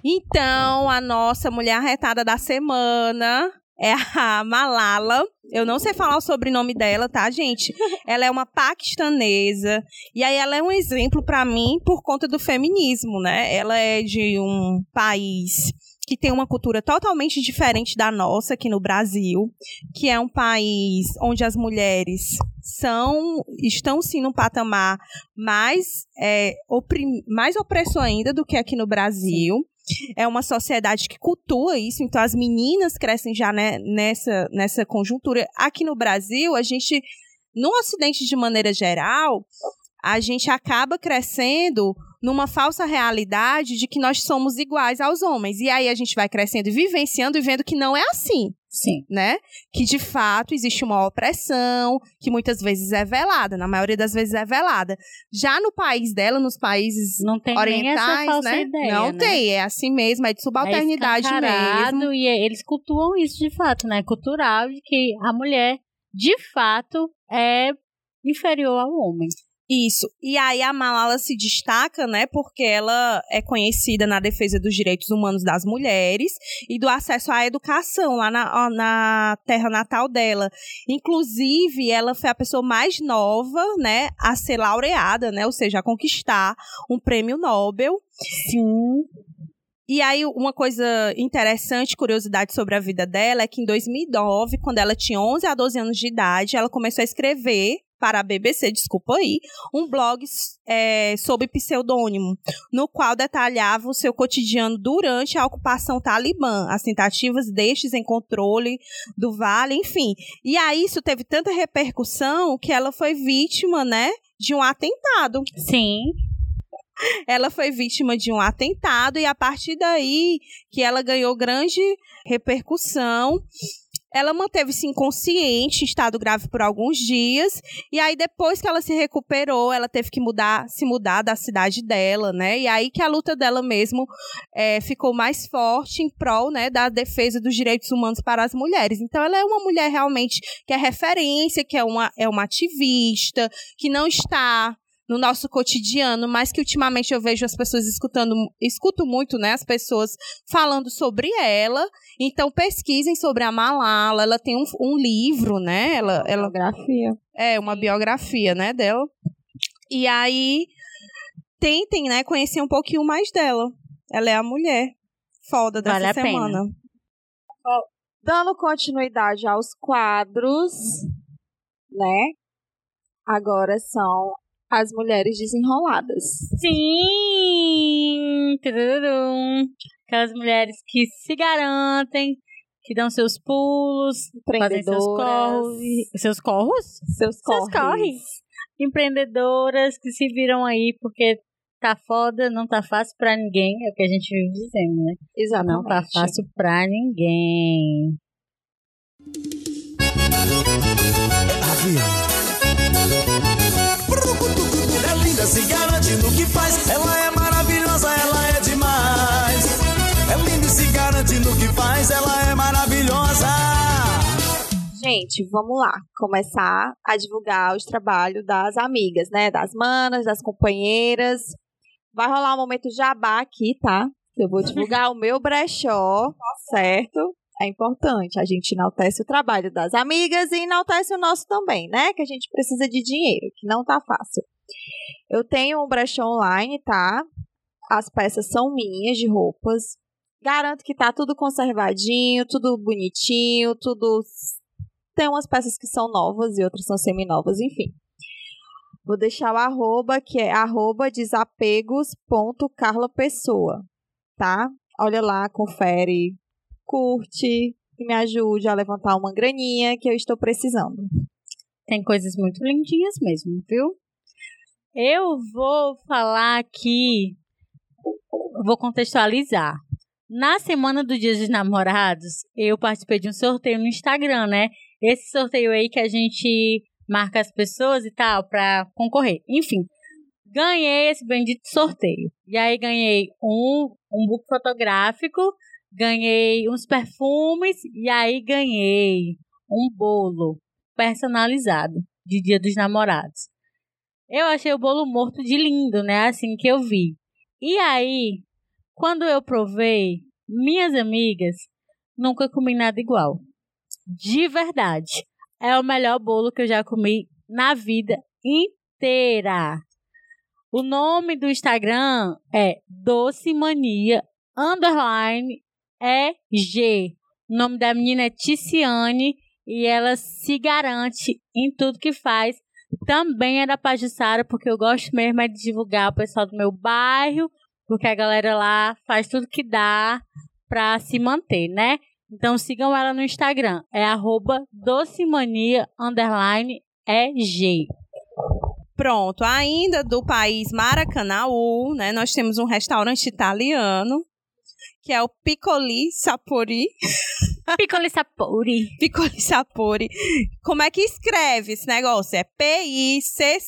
Então, 0.04 0.90
a 0.90 1.00
nossa 1.00 1.50
mulher 1.50 1.76
arretada 1.76 2.22
da 2.22 2.36
semana 2.36 3.50
é 3.80 3.94
a 4.14 4.44
Malala. 4.44 5.24
Eu 5.50 5.64
não 5.64 5.78
sei 5.78 5.94
falar 5.94 6.18
o 6.18 6.20
sobrenome 6.20 6.74
dela, 6.74 7.08
tá, 7.08 7.30
gente? 7.30 7.74
Ela 8.06 8.26
é 8.26 8.30
uma 8.30 8.44
paquistanesa. 8.44 9.82
E 10.14 10.22
aí 10.22 10.36
ela 10.36 10.56
é 10.56 10.62
um 10.62 10.72
exemplo 10.72 11.22
para 11.22 11.44
mim 11.44 11.78
por 11.84 12.02
conta 12.02 12.28
do 12.28 12.38
feminismo, 12.38 13.20
né? 13.20 13.54
Ela 13.54 13.78
é 13.78 14.02
de 14.02 14.38
um 14.38 14.82
país 14.92 15.72
que 16.06 16.18
tem 16.18 16.30
uma 16.30 16.46
cultura 16.46 16.82
totalmente 16.82 17.40
diferente 17.40 17.96
da 17.96 18.12
nossa 18.12 18.54
aqui 18.54 18.68
no 18.68 18.78
Brasil, 18.78 19.50
que 19.94 20.08
é 20.08 20.20
um 20.20 20.28
país 20.28 21.06
onde 21.22 21.42
as 21.44 21.56
mulheres 21.56 22.36
são 22.60 23.42
estão 23.58 24.02
sim 24.02 24.20
num 24.20 24.32
patamar 24.32 24.98
mais 25.34 26.06
é, 26.20 26.54
mais 27.26 27.56
opressor 27.56 28.02
ainda 28.02 28.34
do 28.34 28.44
que 28.44 28.56
aqui 28.56 28.76
no 28.76 28.86
Brasil. 28.86 29.64
É 30.16 30.26
uma 30.26 30.42
sociedade 30.42 31.08
que 31.08 31.18
cultua 31.18 31.78
isso, 31.78 32.02
então 32.02 32.20
as 32.20 32.34
meninas 32.34 32.96
crescem 32.96 33.34
já 33.34 33.52
né, 33.52 33.78
nessa, 33.78 34.48
nessa 34.52 34.86
conjuntura. 34.86 35.46
Aqui 35.56 35.84
no 35.84 35.94
Brasil, 35.94 36.54
a 36.54 36.62
gente, 36.62 37.02
no 37.54 37.68
Ocidente 37.80 38.24
de 38.24 38.36
maneira 38.36 38.72
geral, 38.72 39.44
a 40.02 40.20
gente 40.20 40.50
acaba 40.50 40.98
crescendo 40.98 41.94
numa 42.22 42.46
falsa 42.46 42.86
realidade 42.86 43.76
de 43.76 43.86
que 43.86 44.00
nós 44.00 44.22
somos 44.22 44.56
iguais 44.56 45.00
aos 45.00 45.20
homens. 45.22 45.60
E 45.60 45.68
aí 45.68 45.88
a 45.88 45.94
gente 45.94 46.14
vai 46.14 46.28
crescendo 46.28 46.68
e 46.68 46.72
vivenciando 46.72 47.36
e 47.36 47.40
vendo 47.40 47.62
que 47.62 47.76
não 47.76 47.94
é 47.94 48.02
assim. 48.10 48.54
Sim. 48.74 49.04
Né? 49.08 49.36
Que 49.72 49.84
de 49.84 50.00
fato 50.00 50.52
existe 50.52 50.82
uma 50.84 51.06
opressão, 51.06 52.00
que 52.20 52.28
muitas 52.30 52.60
vezes 52.60 52.90
é 52.90 53.04
velada, 53.04 53.56
na 53.56 53.68
maioria 53.68 53.96
das 53.96 54.12
vezes 54.12 54.34
é 54.34 54.44
velada. 54.44 54.96
Já 55.32 55.60
no 55.60 55.72
país 55.72 56.12
dela, 56.12 56.40
nos 56.40 56.58
países 56.58 57.18
não 57.20 57.38
tem 57.38 57.56
orientais, 57.56 58.44
né? 58.44 58.62
Ideia, 58.62 58.94
não 58.94 59.12
né? 59.12 59.18
tem, 59.18 59.50
é 59.50 59.62
assim 59.62 59.92
mesmo, 59.92 60.26
é 60.26 60.34
de 60.34 60.42
subalternidade 60.42 61.28
é 61.28 61.40
mesmo. 61.40 62.12
E 62.12 62.26
é, 62.26 62.44
eles 62.44 62.64
cultuam 62.64 63.16
isso 63.16 63.38
de 63.38 63.54
fato, 63.54 63.86
né? 63.86 64.02
Cultural 64.02 64.68
de 64.68 64.80
que 64.82 65.14
a 65.22 65.32
mulher, 65.32 65.78
de 66.12 66.36
fato, 66.52 67.08
é 67.30 67.70
inferior 68.24 68.80
ao 68.80 68.90
homem. 68.90 69.28
Isso. 69.68 70.10
E 70.22 70.36
aí 70.36 70.60
a 70.60 70.74
Malala 70.74 71.18
se 71.18 71.34
destaca, 71.36 72.06
né, 72.06 72.26
porque 72.26 72.62
ela 72.62 73.22
é 73.30 73.40
conhecida 73.40 74.06
na 74.06 74.20
defesa 74.20 74.60
dos 74.60 74.74
direitos 74.74 75.08
humanos 75.08 75.42
das 75.42 75.64
mulheres 75.64 76.32
e 76.68 76.78
do 76.78 76.86
acesso 76.86 77.32
à 77.32 77.46
educação 77.46 78.16
lá 78.16 78.30
na, 78.30 78.68
na 78.68 79.38
terra 79.46 79.70
natal 79.70 80.06
dela. 80.06 80.50
Inclusive, 80.86 81.90
ela 81.90 82.14
foi 82.14 82.28
a 82.28 82.34
pessoa 82.34 82.62
mais 82.62 83.00
nova, 83.00 83.64
né, 83.78 84.10
a 84.20 84.36
ser 84.36 84.58
laureada, 84.58 85.32
né, 85.32 85.46
ou 85.46 85.52
seja, 85.52 85.78
a 85.78 85.82
conquistar 85.82 86.54
um 86.90 86.98
prêmio 87.00 87.38
Nobel. 87.38 87.94
Sim. 88.50 89.04
E 89.88 90.00
aí, 90.00 90.24
uma 90.26 90.52
coisa 90.52 90.84
interessante, 91.16 91.96
curiosidade 91.96 92.54
sobre 92.54 92.74
a 92.74 92.80
vida 92.80 93.06
dela, 93.06 93.42
é 93.42 93.46
que 93.46 93.60
em 93.60 93.66
2009, 93.66 94.58
quando 94.58 94.78
ela 94.78 94.94
tinha 94.94 95.20
11 95.20 95.46
a 95.46 95.54
12 95.54 95.78
anos 95.78 95.96
de 95.98 96.08
idade, 96.08 96.56
ela 96.56 96.70
começou 96.70 97.02
a 97.02 97.04
escrever 97.04 97.76
para 98.04 98.20
a 98.20 98.22
BBC, 98.22 98.70
desculpa 98.70 99.16
aí, 99.16 99.40
um 99.72 99.88
blog 99.88 100.22
é, 100.66 101.14
sob 101.16 101.48
pseudônimo, 101.48 102.36
no 102.70 102.86
qual 102.86 103.16
detalhava 103.16 103.88
o 103.88 103.94
seu 103.94 104.12
cotidiano 104.12 104.76
durante 104.76 105.38
a 105.38 105.46
ocupação 105.46 105.98
talibã, 105.98 106.66
as 106.68 106.82
tentativas 106.82 107.50
destes 107.50 107.94
em 107.94 108.02
controle 108.02 108.78
do 109.16 109.34
vale, 109.34 109.74
enfim. 109.74 110.14
E 110.44 110.54
aí 110.54 110.84
isso 110.84 111.00
teve 111.00 111.24
tanta 111.24 111.50
repercussão 111.50 112.58
que 112.58 112.70
ela 112.70 112.92
foi 112.92 113.14
vítima, 113.14 113.86
né, 113.86 114.10
de 114.38 114.54
um 114.54 114.60
atentado. 114.60 115.42
Sim 115.56 116.02
ela 117.26 117.50
foi 117.50 117.72
vítima 117.72 118.16
de 118.16 118.30
um 118.30 118.38
atentado 118.38 119.18
e 119.18 119.26
a 119.26 119.34
partir 119.34 119.76
daí 119.76 120.38
que 120.70 120.80
ela 120.80 121.02
ganhou 121.02 121.34
grande 121.34 121.80
repercussão 122.24 123.42
ela 124.14 124.32
manteve-se 124.32 124.86
inconsciente, 124.86 125.82
em 125.82 125.84
estado 125.84 126.18
grave 126.18 126.48
por 126.48 126.62
alguns 126.62 126.96
dias, 126.96 127.60
e 127.92 127.98
aí 127.98 128.14
depois 128.14 128.60
que 128.60 128.68
ela 128.68 128.80
se 128.80 128.94
recuperou, 128.94 129.72
ela 129.72 129.88
teve 129.88 130.08
que 130.10 130.20
mudar, 130.20 130.68
se 130.68 130.84
mudar 130.84 131.22
da 131.22 131.34
cidade 131.34 131.82
dela, 131.82 132.32
né? 132.32 132.60
E 132.60 132.68
aí 132.68 132.90
que 132.90 133.02
a 133.02 133.08
luta 133.08 133.34
dela 133.34 133.60
mesmo 133.60 134.06
é, 134.54 134.80
ficou 134.80 135.12
mais 135.12 135.46
forte 135.48 136.02
em 136.02 136.08
prol, 136.08 136.50
né, 136.52 136.70
da 136.70 136.88
defesa 136.88 137.40
dos 137.40 137.54
direitos 137.54 137.90
humanos 137.90 138.20
para 138.24 138.44
as 138.44 138.54
mulheres. 138.54 139.00
Então 139.00 139.22
ela 139.22 139.36
é 139.36 139.44
uma 139.44 139.58
mulher 139.58 139.90
realmente 139.90 140.40
que 140.64 140.72
é 140.72 140.76
referência, 140.76 141.64
que 141.64 141.76
é 141.76 141.82
uma, 141.82 142.12
é 142.16 142.28
uma 142.28 142.44
ativista, 142.44 143.50
que 143.76 143.88
não 143.88 144.06
está 144.06 144.76
no 145.08 145.18
nosso 145.18 145.48
cotidiano, 145.48 146.26
mas 146.26 146.50
que 146.50 146.60
ultimamente 146.60 147.12
eu 147.12 147.20
vejo 147.20 147.44
as 147.44 147.54
pessoas 147.54 147.86
escutando, 147.86 148.34
escuto 148.60 149.04
muito, 149.04 149.36
né, 149.36 149.52
as 149.52 149.62
pessoas 149.62 150.16
falando 150.50 150.90
sobre 150.90 151.30
ela. 151.40 151.86
Então 152.18 152.50
pesquisem 152.50 153.14
sobre 153.14 153.44
a 153.44 153.52
Malala, 153.52 154.22
ela 154.22 154.38
tem 154.38 154.56
um, 154.56 154.64
um 154.80 154.96
livro, 154.96 155.58
né? 155.58 155.96
Ela, 155.96 156.24
ela 156.26 156.50
biografia. 156.50 157.10
É, 157.36 157.60
uma 157.60 157.76
biografia, 157.76 158.54
né, 158.54 158.72
dela. 158.72 159.06
E 159.90 160.06
aí 160.06 160.66
tentem, 161.60 162.04
né, 162.04 162.24
conhecer 162.24 162.62
um 162.62 162.68
pouquinho 162.68 163.04
mais 163.04 163.30
dela. 163.30 163.70
Ela 164.10 164.30
é 164.30 164.34
a 164.36 164.42
mulher 164.42 164.94
foda 165.48 165.82
dessa 165.82 166.00
vale 166.00 166.14
semana. 166.14 166.60
Dando 168.22 168.56
continuidade 168.56 169.46
aos 169.46 169.74
quadros, 169.78 170.72
né? 171.90 172.32
Agora 173.26 173.78
são 173.78 174.34
as 174.80 174.90
mulheres 174.92 175.38
desenroladas. 175.38 176.24
Sim! 176.58 178.56
Tudurum. 178.62 179.66
Aquelas 180.06 180.32
mulheres 180.32 180.76
que 180.86 181.06
se 181.06 181.34
garantem, 181.34 182.36
que 182.82 182.94
dão 182.94 183.08
seus 183.10 183.38
pulos, 183.38 184.30
fazem 184.58 184.82
seus 184.82 185.04
corros. 185.04 185.78
Seus 186.16 186.40
corros? 186.40 187.00
Seus 187.16 187.40
corres. 187.40 187.64
Seus 187.64 187.82
corres. 187.82 188.22
Empreendedoras 188.78 189.96
que 189.98 190.10
se 190.10 190.26
viram 190.28 190.64
aí 190.64 190.96
porque 191.00 191.38
tá 191.80 191.96
foda, 192.06 192.48
não 192.50 192.66
tá 192.66 192.82
fácil 192.82 193.14
pra 193.18 193.36
ninguém, 193.36 193.74
é 193.86 193.90
o 193.90 193.94
que 193.94 194.02
a 194.02 194.08
gente 194.08 194.28
vive 194.30 194.52
dizendo, 194.52 195.04
né? 195.04 195.14
Exatamente. 195.36 195.76
Não 195.76 195.84
tá 195.84 196.02
fácil 196.12 196.44
pra 196.54 196.86
ninguém. 196.86 198.16
Gente, 215.14 215.48
vamos 215.48 215.78
lá. 215.78 215.92
Começar 216.16 216.92
a 217.04 217.16
divulgar 217.16 217.76
os 217.76 217.84
trabalhos 217.84 218.44
das 218.44 218.76
amigas, 218.76 219.30
né? 219.30 219.48
Das 219.48 219.72
manas, 219.72 220.24
das 220.24 220.42
companheiras. 220.42 221.42
Vai 222.12 222.26
rolar 222.26 222.54
um 222.54 222.58
momento 222.58 222.90
jabá 222.90 223.40
aqui, 223.40 223.78
tá? 223.80 224.08
Eu 224.36 224.48
vou 224.48 224.60
divulgar 224.60 225.12
o 225.12 225.14
meu 225.14 225.38
brechó, 225.38 226.32
certo? 226.68 227.36
É 227.62 227.68
importante. 227.68 228.40
A 228.40 228.44
gente 228.44 228.72
enaltece 228.72 229.22
o 229.22 229.24
trabalho 229.24 229.72
das 229.72 229.94
amigas 229.94 230.50
e 230.50 230.64
enaltece 230.64 231.14
o 231.14 231.18
nosso 231.18 231.46
também, 231.46 231.88
né? 231.88 232.12
Que 232.12 232.22
a 232.22 232.26
gente 232.26 232.48
precisa 232.50 232.88
de 232.88 233.00
dinheiro, 233.00 233.46
que 233.54 233.68
não 233.68 233.84
tá 233.84 234.00
fácil. 234.00 234.42
Eu 235.30 235.44
tenho 235.44 235.80
um 235.80 235.86
brechó 235.86 236.24
online, 236.24 236.82
tá? 236.82 237.22
As 237.88 238.10
peças 238.10 238.48
são 238.48 238.74
minhas 238.74 239.16
de 239.16 239.28
roupas. 239.28 239.96
Garanto 240.42 240.82
que 240.82 240.94
tá 240.94 241.12
tudo 241.12 241.36
conservadinho, 241.36 242.44
tudo 242.46 242.76
bonitinho, 242.76 243.76
tudo. 243.76 244.22
Tem 245.14 245.28
umas 245.28 245.46
peças 245.46 245.78
que 245.78 245.86
são 245.86 246.10
novas 246.10 246.58
e 246.58 246.64
outras 246.64 246.84
são 246.84 246.98
semi-novas, 246.98 247.60
enfim. 247.60 247.94
Vou 249.04 249.16
deixar 249.18 249.52
o 249.52 249.56
arroba, 249.56 250.20
que 250.20 250.40
é 250.40 250.50
arroba 250.50 251.08
desapegos.carlapessoa, 251.10 253.84
tá? 254.36 254.68
Olha 254.98 255.20
lá, 255.20 255.48
confere, 255.48 256.36
curte 256.84 257.76
e 257.98 258.06
me 258.06 258.14
ajude 258.14 258.66
a 258.66 258.74
levantar 258.74 259.16
uma 259.16 259.32
graninha 259.32 259.96
que 259.98 260.08
eu 260.08 260.14
estou 260.14 260.36
precisando. 260.36 260.96
Tem 261.86 262.02
coisas 262.02 262.34
muito 262.36 262.64
lindinhas 262.64 263.14
mesmo, 263.20 263.62
viu? 263.68 263.94
Eu 264.94 265.38
vou 265.52 265.96
falar 266.06 266.60
aqui, 266.60 267.36
vou 268.64 268.78
contextualizar. 268.78 269.76
Na 270.30 270.58
semana 270.58 271.04
do 271.04 271.18
Dia 271.18 271.36
dos 271.36 271.48
Namorados, 271.48 272.44
eu 272.56 272.78
participei 272.78 273.20
de 273.20 273.28
um 273.28 273.32
sorteio 273.32 273.78
no 273.78 273.86
Instagram, 273.86 274.46
né? 274.46 274.70
Esse 275.02 275.30
sorteio 275.30 275.70
aí 275.70 275.88
que 275.88 276.00
a 276.00 276.08
gente 276.08 276.82
marca 277.08 277.40
as 277.40 277.52
pessoas 277.52 278.04
e 278.04 278.10
tal 278.10 278.48
para 278.48 278.86
concorrer. 278.94 279.42
Enfim, 279.48 279.86
ganhei 280.46 281.10
esse 281.10 281.26
bendito 281.26 281.62
sorteio. 281.64 282.30
E 282.46 282.56
aí 282.56 282.78
ganhei 282.78 283.28
um, 283.42 283.94
um 284.12 284.26
book 284.26 284.44
fotográfico, 284.48 285.40
ganhei 285.92 286.68
uns 286.68 286.86
perfumes 286.86 287.76
e 287.92 288.08
aí 288.08 288.40
ganhei 288.40 289.36
um 289.70 289.88
bolo 289.94 290.58
personalizado 290.96 291.94
de 292.24 292.40
Dia 292.40 292.58
dos 292.58 292.74
Namorados. 292.74 293.48
Eu 294.28 294.46
achei 294.46 294.72
o 294.72 294.78
bolo 294.78 295.04
morto 295.04 295.42
de 295.42 295.56
lindo, 295.56 296.02
né? 296.02 296.28
Assim 296.28 296.56
que 296.56 296.66
eu 296.66 296.80
vi. 296.80 297.16
E 297.60 297.76
aí, 297.78 298.42
quando 298.94 299.24
eu 299.24 299.42
provei, 299.42 300.20
minhas 300.48 300.94
amigas, 300.94 301.56
nunca 302.16 302.48
comi 302.48 302.74
nada 302.74 303.00
igual. 303.00 303.40
De 304.06 304.48
verdade. 304.48 305.24
É 305.60 305.78
o 305.78 305.82
melhor 305.82 306.18
bolo 306.18 306.52
que 306.52 306.62
eu 306.62 306.66
já 306.66 306.84
comi 306.84 307.28
na 307.48 307.74
vida 307.74 308.16
inteira. 308.44 309.80
O 310.70 310.82
nome 310.82 311.36
do 311.36 311.48
Instagram 311.48 312.36
é 312.52 312.80
Doce 312.88 313.54
Mania 313.54 314.22
underline 314.56 315.62
EG. 316.00 317.16
O 317.48 317.56
nome 317.56 317.78
da 317.78 317.94
menina 317.94 318.22
é 318.22 318.30
Ticiane 318.30 319.36
e 319.66 319.86
ela 319.86 320.16
se 320.16 320.58
garante 320.58 321.40
em 321.54 321.72
tudo 321.74 321.98
que 321.98 322.12
faz. 322.12 322.56
Também 323.06 323.60
é 323.60 323.66
da 323.66 323.78
Pajussara, 323.78 324.44
porque 324.44 324.68
eu 324.68 324.76
gosto 324.76 325.14
mesmo 325.14 325.40
é 325.40 325.48
de 325.48 325.54
divulgar 325.54 326.10
o 326.10 326.14
pessoal 326.14 326.46
do 326.46 326.56
meu 326.56 326.70
bairro, 326.70 327.50
porque 327.86 328.06
a 328.06 328.14
galera 328.14 328.56
lá 328.56 328.96
faz 329.06 329.28
tudo 329.28 329.48
que 329.48 329.62
dá 329.62 330.20
pra 330.68 330.98
se 330.98 331.18
manter, 331.18 331.68
né? 331.68 331.98
Então 332.34 332.58
sigam 332.58 332.94
ela 332.96 333.14
no 333.14 333.22
Instagram, 333.22 333.84
é 333.92 334.04
arroba 334.04 334.66
docemania, 334.72 335.88
underline, 335.98 336.82
EG. 337.06 337.86
Pronto, 338.96 339.44
ainda 339.44 340.02
do 340.02 340.20
país 340.24 340.72
Maracanaú, 340.72 341.94
né? 341.94 342.10
Nós 342.10 342.32
temos 342.32 342.58
um 342.58 342.64
restaurante 342.64 343.26
italiano, 343.26 344.24
que 345.02 345.12
é 345.12 345.22
o 345.22 345.28
Piccoli 345.28 346.10
Sapori. 346.10 346.86
Piccoli 347.78 348.10
Sapori. 348.10 348.88
Piccoli 348.98 349.40
Sapori. 349.40 350.08
Como 350.62 350.82
é 350.82 350.90
que 350.90 351.02
escreve 351.02 351.74
esse 351.74 351.86
negócio? 351.86 352.36
É 352.36 352.42
P-I-C-C-O-L-I 352.42 353.60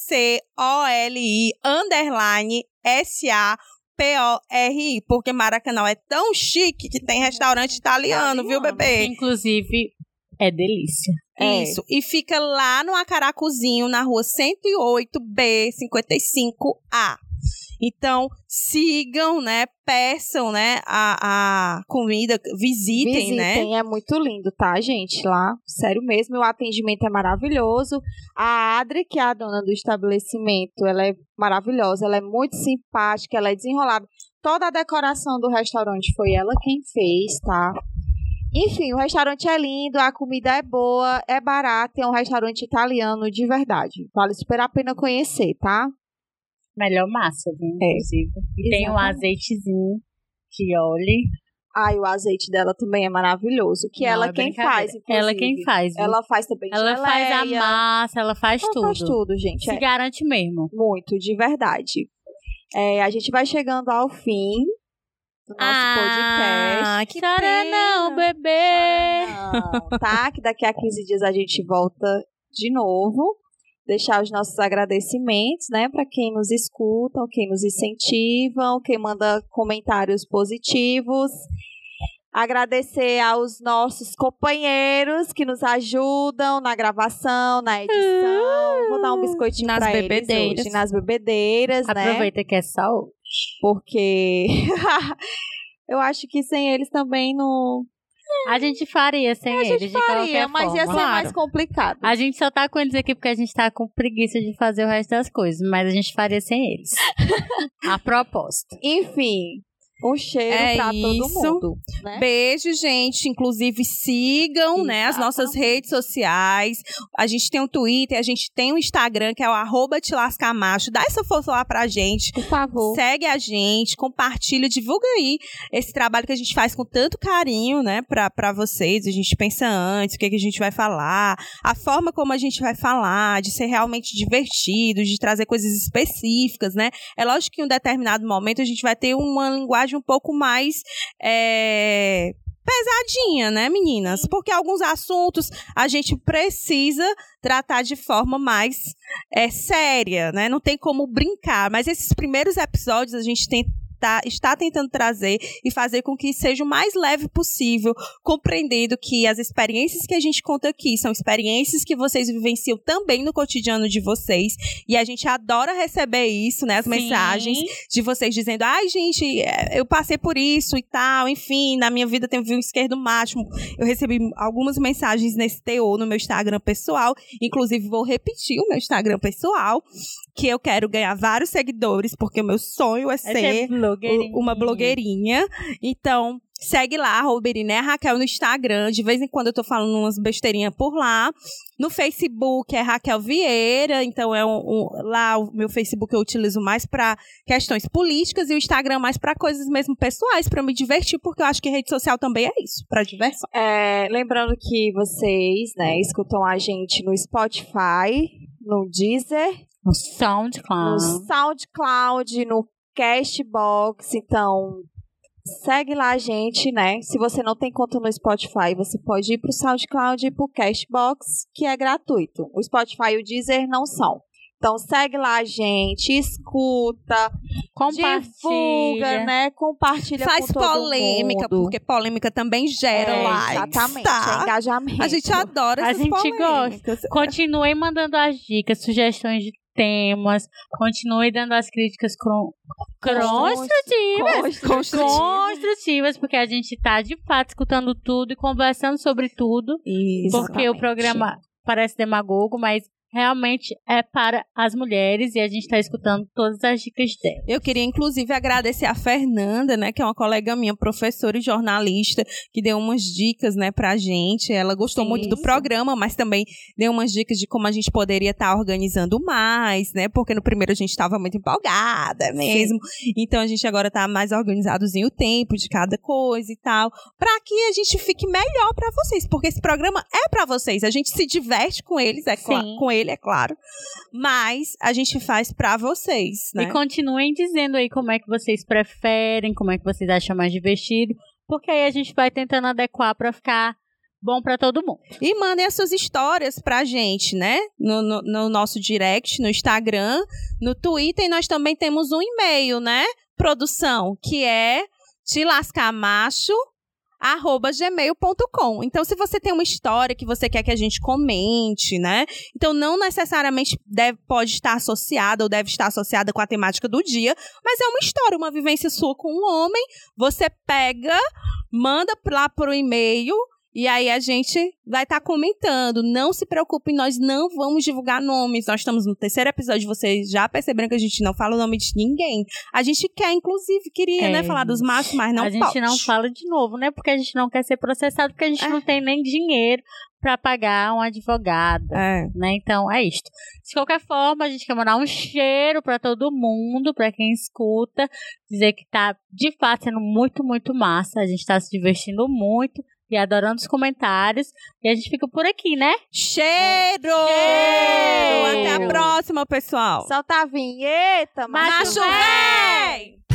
underline 1.64 2.64
S-A 2.82 3.56
P-O-R-I, 3.96 5.02
porque 5.06 5.32
Maracanã 5.32 5.88
é 5.88 5.94
tão 5.94 6.34
chique 6.34 6.88
que 6.88 7.00
tem 7.00 7.20
restaurante 7.20 7.76
italiano, 7.76 8.44
viu, 8.46 8.60
bebê? 8.60 9.06
Inclusive, 9.06 9.92
é 10.38 10.50
delícia. 10.50 11.14
É. 11.38 11.62
Isso. 11.62 11.82
E 11.88 12.02
fica 12.02 12.38
lá 12.38 12.84
no 12.84 12.94
Acaracuzinho, 12.94 13.88
na 13.88 14.02
rua 14.02 14.20
108B55A. 14.22 17.16
Então, 17.80 18.28
sigam, 18.48 19.40
né? 19.40 19.66
Peçam, 19.84 20.50
né? 20.50 20.80
A, 20.86 21.78
a 21.78 21.82
comida, 21.86 22.40
visitem, 22.58 23.36
né? 23.36 23.54
Visitem, 23.54 23.78
é 23.78 23.82
muito 23.82 24.18
lindo, 24.18 24.50
tá, 24.56 24.80
gente? 24.80 25.26
Lá, 25.26 25.54
sério 25.66 26.02
mesmo, 26.02 26.36
o 26.38 26.42
atendimento 26.42 27.06
é 27.06 27.10
maravilhoso. 27.10 28.00
A 28.34 28.78
Adri, 28.78 29.04
que 29.04 29.18
é 29.18 29.22
a 29.22 29.34
dona 29.34 29.62
do 29.62 29.70
estabelecimento, 29.72 30.86
ela 30.86 31.06
é 31.06 31.14
maravilhosa, 31.36 32.06
ela 32.06 32.16
é 32.16 32.20
muito 32.20 32.56
simpática, 32.56 33.36
ela 33.36 33.50
é 33.50 33.56
desenrolada. 33.56 34.06
Toda 34.42 34.68
a 34.68 34.70
decoração 34.70 35.38
do 35.40 35.48
restaurante 35.48 36.12
foi 36.14 36.32
ela 36.32 36.52
quem 36.62 36.80
fez, 36.92 37.38
tá? 37.40 37.72
Enfim, 38.54 38.94
o 38.94 38.96
restaurante 38.96 39.46
é 39.46 39.58
lindo, 39.58 39.98
a 39.98 40.10
comida 40.10 40.50
é 40.50 40.62
boa, 40.62 41.20
é 41.28 41.40
barato, 41.40 42.00
é 42.00 42.06
um 42.06 42.12
restaurante 42.12 42.62
italiano 42.62 43.30
de 43.30 43.46
verdade. 43.46 44.08
Vale 44.14 44.32
super 44.34 44.60
a 44.60 44.68
pena 44.68 44.94
conhecer, 44.94 45.54
tá? 45.60 45.88
Melhor 46.76 47.08
massa, 47.08 47.50
viu? 47.58 47.68
Inclusive. 47.74 48.30
E 48.58 48.70
tem 48.70 48.80
um 48.88 48.92
exatamente. 48.92 49.16
azeitezinho 49.16 50.00
que 50.50 50.76
olhe. 50.78 51.24
Ai, 51.74 51.98
o 51.98 52.06
azeite 52.06 52.50
dela 52.50 52.72
também 52.74 53.04
é 53.04 53.08
maravilhoso. 53.10 53.88
Que 53.92 54.04
Não, 54.06 54.12
ela 54.12 54.26
é 54.28 54.32
quem 54.32 54.52
faz, 54.54 54.94
inclusive. 54.94 55.04
Ela 55.18 55.34
quem 55.34 55.62
faz, 55.62 55.94
viu? 55.94 56.04
Ela 56.04 56.22
faz 56.22 56.46
também 56.46 56.70
Ela 56.72 56.96
faz 56.96 57.32
a 57.32 57.38
geleia. 57.44 57.60
massa, 57.60 58.20
ela 58.20 58.34
faz 58.34 58.62
Ela 58.62 58.72
tudo. 58.72 58.82
faz 58.86 58.98
tudo, 58.98 59.36
gente. 59.36 59.64
Se 59.64 59.70
é. 59.70 59.78
garante 59.78 60.24
mesmo. 60.24 60.70
Muito, 60.72 61.18
de 61.18 61.36
verdade. 61.36 62.08
É, 62.74 63.02
a 63.02 63.10
gente 63.10 63.30
vai 63.30 63.44
chegando 63.44 63.90
ao 63.90 64.08
fim 64.08 64.54
do 65.46 65.54
nosso 65.54 65.94
podcast. 65.94 66.82
Ah, 66.84 67.06
que 67.06 67.20
Chora 67.20 67.40
pena. 67.40 67.70
não, 67.70 68.16
bebê. 68.16 69.26
Não, 69.28 69.98
tá? 69.98 70.32
Que 70.32 70.40
daqui 70.40 70.64
a 70.64 70.72
15 70.74 71.04
dias 71.04 71.22
a 71.22 71.30
gente 71.30 71.62
volta 71.64 72.06
de 72.52 72.72
novo. 72.72 73.36
Deixar 73.86 74.22
os 74.22 74.30
nossos 74.30 74.58
agradecimentos, 74.58 75.68
né? 75.70 75.88
Para 75.88 76.04
quem 76.04 76.32
nos 76.32 76.50
escutam, 76.50 77.26
quem 77.30 77.48
nos 77.48 77.62
incentivam, 77.62 78.80
quem 78.80 78.98
manda 78.98 79.42
comentários 79.50 80.26
positivos. 80.26 81.30
Agradecer 82.32 83.20
aos 83.20 83.60
nossos 83.62 84.14
companheiros 84.14 85.32
que 85.32 85.46
nos 85.46 85.62
ajudam 85.62 86.60
na 86.60 86.74
gravação, 86.74 87.62
na 87.62 87.82
edição. 87.82 88.88
Vou 88.90 89.00
dar 89.00 89.14
um 89.14 89.22
biscoitinho 89.22 89.68
Nas 89.68 89.78
pra 89.78 89.96
eles 89.96 90.06
bebedeiras. 90.06 90.60
hoje, 90.60 90.70
nas 90.70 90.92
bebedeiras, 90.92 91.86
né? 91.86 92.10
Aproveita 92.10 92.44
que 92.44 92.54
é 92.54 92.60
sal. 92.60 93.08
Porque 93.60 94.48
eu 95.88 95.98
acho 95.98 96.26
que 96.28 96.42
sem 96.42 96.74
eles 96.74 96.90
também 96.90 97.34
não 97.34 97.86
A 98.48 98.58
gente 98.58 98.86
faria 98.86 99.34
sem 99.34 99.52
a 99.52 99.56
eles, 99.56 99.68
gente 99.80 99.86
de 99.86 99.92
faria, 99.92 100.14
qualquer 100.16 100.48
mas 100.48 100.64
forma. 100.64 100.76
ia 100.78 100.86
ser 100.86 100.92
Claro. 100.92 101.10
mais 101.12 101.32
complicado. 101.32 101.98
A 102.02 102.14
gente 102.14 102.36
só 102.36 102.50
tá 102.50 102.68
com 102.68 102.78
eles 102.78 102.94
aqui 102.94 103.14
porque 103.14 103.28
a 103.28 103.34
gente 103.34 103.52
tá 103.52 103.70
com 103.70 103.88
preguiça 103.88 104.38
de 104.40 104.54
fazer 104.56 104.84
o 104.84 104.88
resto 104.88 105.10
das 105.10 105.28
coisas, 105.30 105.60
mas 105.68 105.86
a 105.88 105.90
gente 105.90 106.12
faria 106.12 106.40
sem 106.40 106.74
eles. 106.74 106.90
a 107.88 107.98
propósito. 107.98 108.76
Enfim, 108.82 109.62
um 110.04 110.16
cheiro 110.16 110.54
É 110.54 110.76
pra 110.76 110.90
todo 110.90 111.26
isso. 111.26 111.28
mundo. 111.34 111.78
Né? 112.02 112.18
Beijo, 112.18 112.72
gente. 112.74 113.28
Inclusive, 113.28 113.84
sigam 113.84 114.84
né, 114.84 115.06
as 115.06 115.16
nossas 115.18 115.54
redes 115.54 115.90
sociais. 115.90 116.78
A 117.16 117.26
gente 117.26 117.48
tem 117.50 117.60
um 117.60 117.68
Twitter, 117.68 118.18
a 118.18 118.22
gente 118.22 118.50
tem 118.54 118.72
um 118.72 118.78
Instagram, 118.78 119.32
que 119.34 119.42
é 119.42 119.48
o 119.48 119.52
arroba 119.52 120.00
Te 120.00 120.14
Lascar 120.14 120.52
Macho. 120.54 120.90
Dá 120.90 121.02
essa 121.02 121.24
força 121.24 121.50
lá 121.50 121.64
pra 121.64 121.86
gente. 121.86 122.32
Por 122.32 122.44
favor. 122.44 122.94
Segue 122.94 123.26
a 123.26 123.38
gente, 123.38 123.96
compartilha, 123.96 124.68
divulga 124.68 125.06
aí 125.16 125.38
esse 125.72 125.92
trabalho 125.92 126.26
que 126.26 126.32
a 126.32 126.36
gente 126.36 126.54
faz 126.54 126.74
com 126.74 126.84
tanto 126.84 127.18
carinho, 127.18 127.82
né, 127.82 128.02
pra, 128.02 128.28
pra 128.30 128.52
vocês. 128.52 129.06
A 129.06 129.10
gente 129.10 129.34
pensa 129.36 129.66
antes, 129.66 130.16
o 130.16 130.18
que, 130.18 130.28
que 130.30 130.36
a 130.36 130.40
gente 130.40 130.58
vai 130.58 130.70
falar, 130.70 131.36
a 131.64 131.74
forma 131.74 132.12
como 132.12 132.32
a 132.32 132.38
gente 132.38 132.60
vai 132.60 132.74
falar, 132.74 133.40
de 133.40 133.50
ser 133.50 133.66
realmente 133.66 134.14
divertido, 134.16 135.02
de 135.02 135.18
trazer 135.18 135.46
coisas 135.46 135.72
específicas, 135.72 136.74
né. 136.74 136.90
É 137.16 137.24
lógico 137.24 137.56
que 137.56 137.62
em 137.62 137.64
um 137.64 137.68
determinado 137.68 138.26
momento 138.26 138.60
a 138.60 138.64
gente 138.64 138.82
vai 138.82 138.94
ter 138.94 139.14
uma 139.14 139.50
linguagem 139.50 139.85
um 139.94 140.02
pouco 140.02 140.32
mais. 140.32 140.82
é, 141.22 142.32
Pesadinha, 142.66 143.48
né, 143.52 143.68
meninas? 143.68 144.26
Porque 144.28 144.50
alguns 144.50 144.80
assuntos 144.80 145.50
a 145.74 145.86
gente 145.86 146.16
precisa 146.16 147.06
tratar 147.40 147.82
de 147.82 147.94
forma 147.94 148.40
mais 148.40 148.92
é, 149.32 149.48
séria, 149.48 150.32
né? 150.32 150.48
Não 150.48 150.58
tem 150.58 150.76
como 150.76 151.06
brincar. 151.06 151.70
Mas 151.70 151.86
esses 151.86 152.12
primeiros 152.12 152.56
episódios 152.56 153.14
a 153.14 153.22
gente 153.22 153.48
tem, 153.48 153.64
tá, 153.98 154.20
está 154.24 154.56
tentando 154.56 154.88
trazer 154.88 155.38
e 155.64 155.70
fazer 155.70 156.02
com 156.02 156.16
que 156.16 156.32
seja 156.32 156.64
o 156.64 156.66
mais 156.66 156.94
leve 156.94 157.28
possível, 157.28 157.94
compreendendo 158.22 158.96
que 158.96 159.26
as 159.26 159.38
experiências 159.38 160.06
que 160.06 160.14
a 160.14 160.20
gente 160.20 160.42
conta 160.42 160.68
aqui 160.68 160.96
são 160.96 161.12
experiências 161.12 161.84
que 161.84 161.96
vocês 161.96 162.28
vivenciam 162.28 162.78
também 162.78 163.22
no 163.22 163.32
cotidiano 163.32 163.88
de 163.88 164.00
vocês. 164.00 164.54
E 164.88 164.96
a 164.96 165.04
gente 165.04 165.26
adora 165.28 165.72
receber 165.72 166.26
isso, 166.26 166.66
né? 166.66 166.78
As 166.78 166.84
Sim. 166.84 166.90
mensagens 166.90 167.58
de 167.90 168.02
vocês 168.02 168.34
dizendo, 168.34 168.62
ai, 168.62 168.88
gente, 168.88 169.40
é, 169.40 169.78
eu 169.78 169.84
passei 169.84 170.18
por 170.18 170.36
isso 170.36 170.76
e 170.76 170.82
tal, 170.82 171.28
enfim, 171.28 171.76
na 171.76 171.90
minha 171.90 172.06
vida 172.06 172.28
teve 172.28 172.54
um 172.54 172.58
esquerdo 172.58 172.96
macho. 172.96 173.38
Eu 173.78 173.86
recebi 173.86 174.18
algumas 174.36 174.78
mensagens 174.78 175.34
nesse 175.34 175.60
teor 175.62 175.98
no 175.98 176.06
meu 176.06 176.16
Instagram 176.16 176.60
pessoal. 176.60 177.14
Inclusive, 177.40 177.88
vou 177.88 178.04
repetir 178.04 178.60
o 178.60 178.68
meu 178.68 178.78
Instagram 178.78 179.18
pessoal, 179.18 179.82
que 180.36 180.46
eu 180.48 180.58
quero 180.58 180.88
ganhar 180.88 181.14
vários 181.14 181.50
seguidores, 181.50 182.14
porque 182.14 182.40
o 182.40 182.44
meu 182.44 182.58
sonho 182.58 183.10
é 183.10 183.14
Essa 183.14 183.32
ser 183.32 183.64
é 183.64 183.66
blogueirinha. 183.66 184.36
uma 184.36 184.54
blogueirinha. 184.54 185.46
Então, 185.82 186.40
segue 186.58 186.96
lá, 186.96 187.20
Roberina 187.22 187.72
é 187.74 187.80
Raquel 187.80 188.16
no 188.18 188.24
Instagram. 188.24 188.90
De 188.90 189.02
vez 189.02 189.20
em 189.22 189.28
quando 189.28 189.48
eu 189.48 189.52
tô 189.52 189.64
falando 189.64 189.96
umas 189.98 190.18
besteirinhas 190.18 190.74
por 190.74 190.94
lá. 190.94 191.30
No 191.78 191.90
Facebook 191.90 192.74
é 192.74 192.80
Raquel 192.80 193.20
Vieira. 193.20 194.02
Então, 194.04 194.34
é 194.34 194.44
um, 194.44 194.58
um- 194.58 194.88
lá 195.02 195.36
o 195.38 195.50
meu 195.52 195.68
Facebook 195.68 196.14
eu 196.14 196.20
utilizo 196.20 196.60
mais 196.60 196.86
pra 196.86 197.16
questões 197.46 197.86
políticas 197.86 198.48
e 198.50 198.54
o 198.54 198.58
Instagram 198.58 198.98
mais 198.98 199.16
pra 199.18 199.34
coisas 199.34 199.66
mesmo 199.68 199.96
pessoais, 199.96 200.48
pra 200.48 200.62
me 200.62 200.72
divertir, 200.74 201.18
porque 201.18 201.42
eu 201.42 201.46
acho 201.46 201.60
que 201.62 201.68
rede 201.70 201.88
social 201.88 202.18
também 202.18 202.46
é 202.46 202.52
isso, 202.62 202.84
pra 202.88 203.02
diversão. 203.02 203.48
É, 203.54 204.08
lembrando 204.10 204.54
que 204.58 204.92
vocês, 204.92 205.72
né, 205.76 205.98
escutam 206.00 206.44
a 206.44 206.56
gente 206.58 207.02
no 207.04 207.16
Spotify, 207.16 208.30
no 208.60 208.88
Deezer, 208.90 209.66
No 209.86 209.94
SoundCloud. 209.94 211.02
no 211.04 211.26
SoundCloud, 211.26 212.44
no 212.44 212.68
Castbox, 212.96 214.14
então 214.14 214.82
segue 215.64 215.94
lá 215.94 216.10
a 216.10 216.18
gente, 216.18 216.72
né? 216.72 217.00
Se 217.02 217.16
você 217.18 217.42
não 217.42 217.54
tem 217.54 217.70
conta 217.70 218.00
no 218.00 218.12
Spotify, 218.12 218.74
você 218.76 218.98
pode 218.98 219.32
ir 219.34 219.38
pro 219.38 219.52
SoundCloud 219.52 220.26
e 220.26 220.30
pro 220.30 220.48
Castbox, 220.48 221.46
que 221.54 221.64
é 221.64 221.76
gratuito. 221.76 222.50
O 222.52 222.62
Spotify 222.62 223.12
e 223.12 223.20
o 223.20 223.24
Deezer 223.24 223.68
não 223.68 223.86
são. 223.86 224.20
Então 224.56 224.78
segue 224.78 225.18
lá 225.18 225.36
a 225.36 225.44
gente, 225.44 226.10
escuta, 226.18 227.30
divulga, 227.30 227.60
Compartilha. 227.74 229.24
né? 229.26 229.50
Compartilha 229.50 230.24
Faz 230.24 230.46
com 230.46 230.54
todo 230.54 230.72
polêmica, 230.72 231.46
mundo. 231.50 231.62
porque 231.64 231.78
polêmica 231.78 232.30
também 232.30 232.66
gera 232.66 233.12
É, 233.12 233.22
likes, 233.22 233.50
Exatamente, 233.52 233.98
é 234.00 234.02
tá? 234.10 234.40
engajamento. 234.42 235.02
A 235.02 235.08
gente 235.08 235.30
adora 235.32 235.84
A 235.84 235.90
essas 235.90 236.02
gente 236.02 236.10
polêmicas. 236.10 237.00
Continue 237.10 237.74
mandando 237.74 238.16
as 238.16 238.36
dicas, 238.38 238.82
sugestões 238.82 239.44
de 239.44 239.52
temas. 239.76 240.48
Continue 240.70 241.30
dando 241.30 241.52
as 241.52 241.70
críticas 241.70 242.16
construtivas. 242.16 244.60
Construtivas, 244.60 246.18
porque 246.18 246.36
a 246.36 246.46
gente 246.46 246.76
tá 246.80 247.02
de 247.02 247.16
fato 247.24 247.50
escutando 247.50 247.94
tudo 247.94 248.32
e 248.32 248.36
conversando 248.36 248.98
sobre 248.98 249.28
tudo. 249.28 249.78
Isso. 249.84 250.36
Porque 250.36 250.68
o 250.68 250.76
programa 250.76 251.38
parece 251.64 251.96
demagogo, 251.96 252.58
mas 252.58 252.82
realmente 253.16 253.74
é 253.88 254.02
para 254.02 254.44
as 254.54 254.74
mulheres 254.74 255.34
e 255.34 255.40
a 255.40 255.48
gente 255.48 255.66
tá 255.66 255.78
escutando 255.78 256.28
todas 256.34 256.62
as 256.62 256.82
dicas 256.82 257.12
dela. 257.22 257.42
Eu 257.48 257.58
queria, 257.62 257.82
inclusive, 257.82 258.30
agradecer 258.30 258.84
a 258.84 258.94
Fernanda, 258.94 259.74
né, 259.74 259.90
que 259.90 260.02
é 260.02 260.04
uma 260.04 260.14
colega 260.14 260.54
minha, 260.54 260.76
professora 260.76 261.38
e 261.38 261.40
jornalista, 261.40 262.22
que 262.52 262.60
deu 262.60 262.76
umas 262.76 263.00
dicas, 263.00 263.56
né, 263.56 263.70
pra 263.70 263.96
gente. 263.96 264.52
Ela 264.52 264.74
gostou 264.74 265.04
Sim, 265.04 265.10
muito 265.10 265.28
do 265.30 265.36
sim. 265.36 265.42
programa, 265.42 265.96
mas 265.96 266.14
também 266.14 266.44
deu 266.76 266.92
umas 266.92 267.10
dicas 267.10 267.38
de 267.38 267.46
como 267.46 267.66
a 267.66 267.72
gente 267.72 267.90
poderia 267.90 268.32
estar 268.32 268.54
organizando 268.54 269.18
mais, 269.24 269.94
né, 269.94 270.10
porque 270.10 270.34
no 270.34 270.42
primeiro 270.42 270.72
a 270.72 270.74
gente 270.74 270.90
estava 270.90 271.18
muito 271.18 271.38
empolgada 271.38 272.34
mesmo. 272.34 272.78
Então 273.16 273.40
a 273.40 273.46
gente 273.46 273.66
agora 273.66 273.90
tá 273.90 274.06
mais 274.06 274.30
organizadozinho 274.30 275.06
o 275.06 275.10
tempo 275.10 275.56
de 275.56 275.70
cada 275.70 275.96
coisa 275.96 276.52
e 276.52 276.56
tal, 276.56 276.90
pra 277.18 277.30
que 277.42 277.54
a 277.54 277.72
gente 277.72 277.96
fique 277.96 278.26
melhor 278.26 278.74
pra 278.74 278.90
vocês, 278.94 279.26
porque 279.26 279.46
esse 279.46 279.60
programa 279.60 280.04
é 280.14 280.28
pra 280.28 280.44
vocês. 280.44 280.84
A 280.84 280.90
gente 280.90 281.08
se 281.08 281.24
diverte 281.26 281.82
com 281.82 281.98
eles, 281.98 282.26
é 282.26 282.36
Sim. 282.36 282.76
com 282.78 282.92
ele, 283.06 283.12
é 283.12 283.16
claro, 283.16 283.56
mas 284.12 284.72
a 284.80 284.92
gente 284.92 285.18
faz 285.20 285.52
pra 285.52 285.76
vocês, 285.76 286.50
né? 286.54 286.64
E 286.64 286.72
continuem 286.72 287.32
dizendo 287.32 287.76
aí 287.76 287.88
como 287.88 288.10
é 288.10 288.18
que 288.18 288.26
vocês 288.28 288.64
preferem, 288.64 289.54
como 289.54 289.70
é 289.70 289.78
que 289.78 289.84
vocês 289.84 290.08
acham 290.10 290.36
mais 290.36 290.52
divertido, 290.52 291.14
porque 291.46 291.70
aí 291.70 291.86
a 291.86 291.90
gente 291.90 292.12
vai 292.14 292.30
tentando 292.30 292.66
adequar 292.66 293.14
pra 293.14 293.32
ficar 293.32 293.76
bom 294.20 294.42
pra 294.42 294.58
todo 294.58 294.84
mundo. 294.84 294.98
E 295.22 295.34
mandem 295.38 295.64
as 295.66 295.74
suas 295.74 295.92
histórias 295.92 296.58
pra 296.58 296.84
gente, 296.84 297.36
né? 297.36 297.58
No, 297.78 298.02
no- 298.02 298.22
no 298.22 298.48
nosso 298.48 298.80
direct, 298.80 299.40
no 299.40 299.48
Instagram, 299.48 300.20
no 300.60 300.74
Twitter. 300.74 301.26
E 301.26 301.28
nós 301.28 301.46
também 301.46 301.76
temos 301.76 302.10
um 302.10 302.20
e-mail, 302.20 302.80
né? 302.80 303.04
Produção, 303.36 304.16
que 304.22 304.42
é 304.42 304.84
tilascamacho 305.24 306.52
arroba 307.18 307.70
gmail.com. 307.72 308.84
Então, 308.84 309.04
se 309.04 309.14
você 309.14 309.40
tem 309.40 309.52
uma 309.52 309.62
história 309.62 310.14
que 310.14 310.26
você 310.26 310.48
quer 310.48 310.62
que 310.62 310.70
a 310.70 310.76
gente 310.76 311.00
comente, 311.00 311.98
né? 311.98 312.26
Então, 312.54 312.72
não 312.72 312.98
necessariamente 312.98 313.78
deve, 313.86 314.18
pode 314.26 314.52
estar 314.52 314.74
associada 314.74 315.44
ou 315.44 315.48
deve 315.48 315.68
estar 315.68 315.86
associada 315.86 316.32
com 316.32 316.40
a 316.40 316.46
temática 316.46 316.88
do 316.88 317.02
dia, 317.02 317.34
mas 317.64 317.80
é 317.80 317.88
uma 317.88 317.98
história, 318.00 318.38
uma 318.38 318.50
vivência 318.50 318.90
sua 318.90 319.14
com 319.14 319.32
um 319.32 319.44
homem. 319.44 319.82
Você 320.16 320.48
pega, 320.66 321.18
manda 321.70 322.16
lá 322.30 322.48
pro 322.48 322.72
e-mail 322.72 323.34
e 323.78 323.86
aí 323.86 324.08
a 324.10 324.18
gente 324.18 324.58
vai 324.86 325.02
estar 325.02 325.20
comentando. 325.20 326.02
Não 326.02 326.32
se 326.32 326.46
preocupe, 326.46 326.94
nós 326.94 327.18
não 327.18 327.48
vamos 327.50 327.84
divulgar 327.84 328.22
nomes. 328.22 328.66
Nós 328.66 328.80
estamos 328.80 329.04
no 329.04 329.14
terceiro 329.14 329.50
episódio, 329.50 329.86
vocês 329.86 330.30
já 330.30 330.48
perceberam 330.48 330.88
que 330.88 330.94
a 330.94 330.98
gente 330.98 331.22
não 331.22 331.34
fala 331.34 331.56
o 331.56 331.58
nome 331.58 331.76
de 331.76 331.92
ninguém. 331.94 332.44
A 332.72 332.82
gente 332.82 333.06
quer, 333.14 333.32
inclusive, 333.32 333.90
queria, 333.92 334.28
É, 334.28 334.32
né, 334.32 334.42
falar 334.44 334.64
dos 334.64 334.80
machos, 334.80 335.12
mas 335.12 335.34
não 335.34 335.44
a 335.44 335.50
gente 335.50 335.60
pode. 335.62 335.80
não 335.80 335.98
fala 335.98 336.30
de 336.30 336.48
novo, 336.48 336.78
né? 336.78 336.90
Porque 336.90 337.10
a 337.10 337.16
gente 337.18 337.34
não 337.34 337.50
quer 337.50 337.62
ser 337.64 337.76
processado, 337.76 338.32
porque 338.32 338.44
a 338.46 338.48
gente 338.48 338.64
É. 338.64 338.68
não 338.68 338.80
tem 338.80 339.00
nem 339.02 339.20
dinheiro 339.22 339.82
pra 340.20 340.38
pagar 340.38 340.94
um 340.94 341.00
advogado. 341.02 341.84
É. 341.94 342.26
Né? 342.34 342.54
Então 342.54 342.90
é 342.90 343.02
isto. 343.02 343.30
De 343.62 343.74
qualquer 343.74 344.00
forma, 344.00 344.46
a 344.46 344.48
gente 344.48 344.64
quer 344.64 344.74
mandar 344.74 344.96
um 344.96 345.06
cheiro 345.06 345.82
pra 345.82 345.98
todo 345.98 346.32
mundo, 346.32 346.94
pra 346.94 347.12
quem 347.12 347.30
escuta, 347.30 348.08
dizer 348.50 348.72
que 348.72 348.86
tá 348.90 349.14
de 349.30 349.52
fato 349.58 349.84
sendo 349.84 350.00
muito, 350.00 350.42
muito 350.42 350.72
massa. 350.74 351.20
A 351.20 351.26
gente 351.26 351.44
tá 351.44 351.60
se 351.60 351.70
divertindo 351.70 352.26
muito 352.26 352.82
e 353.10 353.16
adorando 353.16 353.56
os 353.56 353.66
comentários. 353.66 354.48
E 354.82 354.88
a 354.88 354.94
gente 354.94 355.08
fica 355.10 355.28
por 355.28 355.46
aqui, 355.46 355.76
né? 355.76 355.94
Cheiro! 356.10 357.02
Cheiro! 357.02 358.60
Até 358.60 358.74
a 358.74 358.86
próxima, 358.88 359.46
pessoal. 359.46 360.06
Solta 360.06 360.42
a 360.42 360.46
vinheta, 360.46 361.48
Macho 361.48 362.00
Macho 362.00 362.00
véi! 362.00 363.25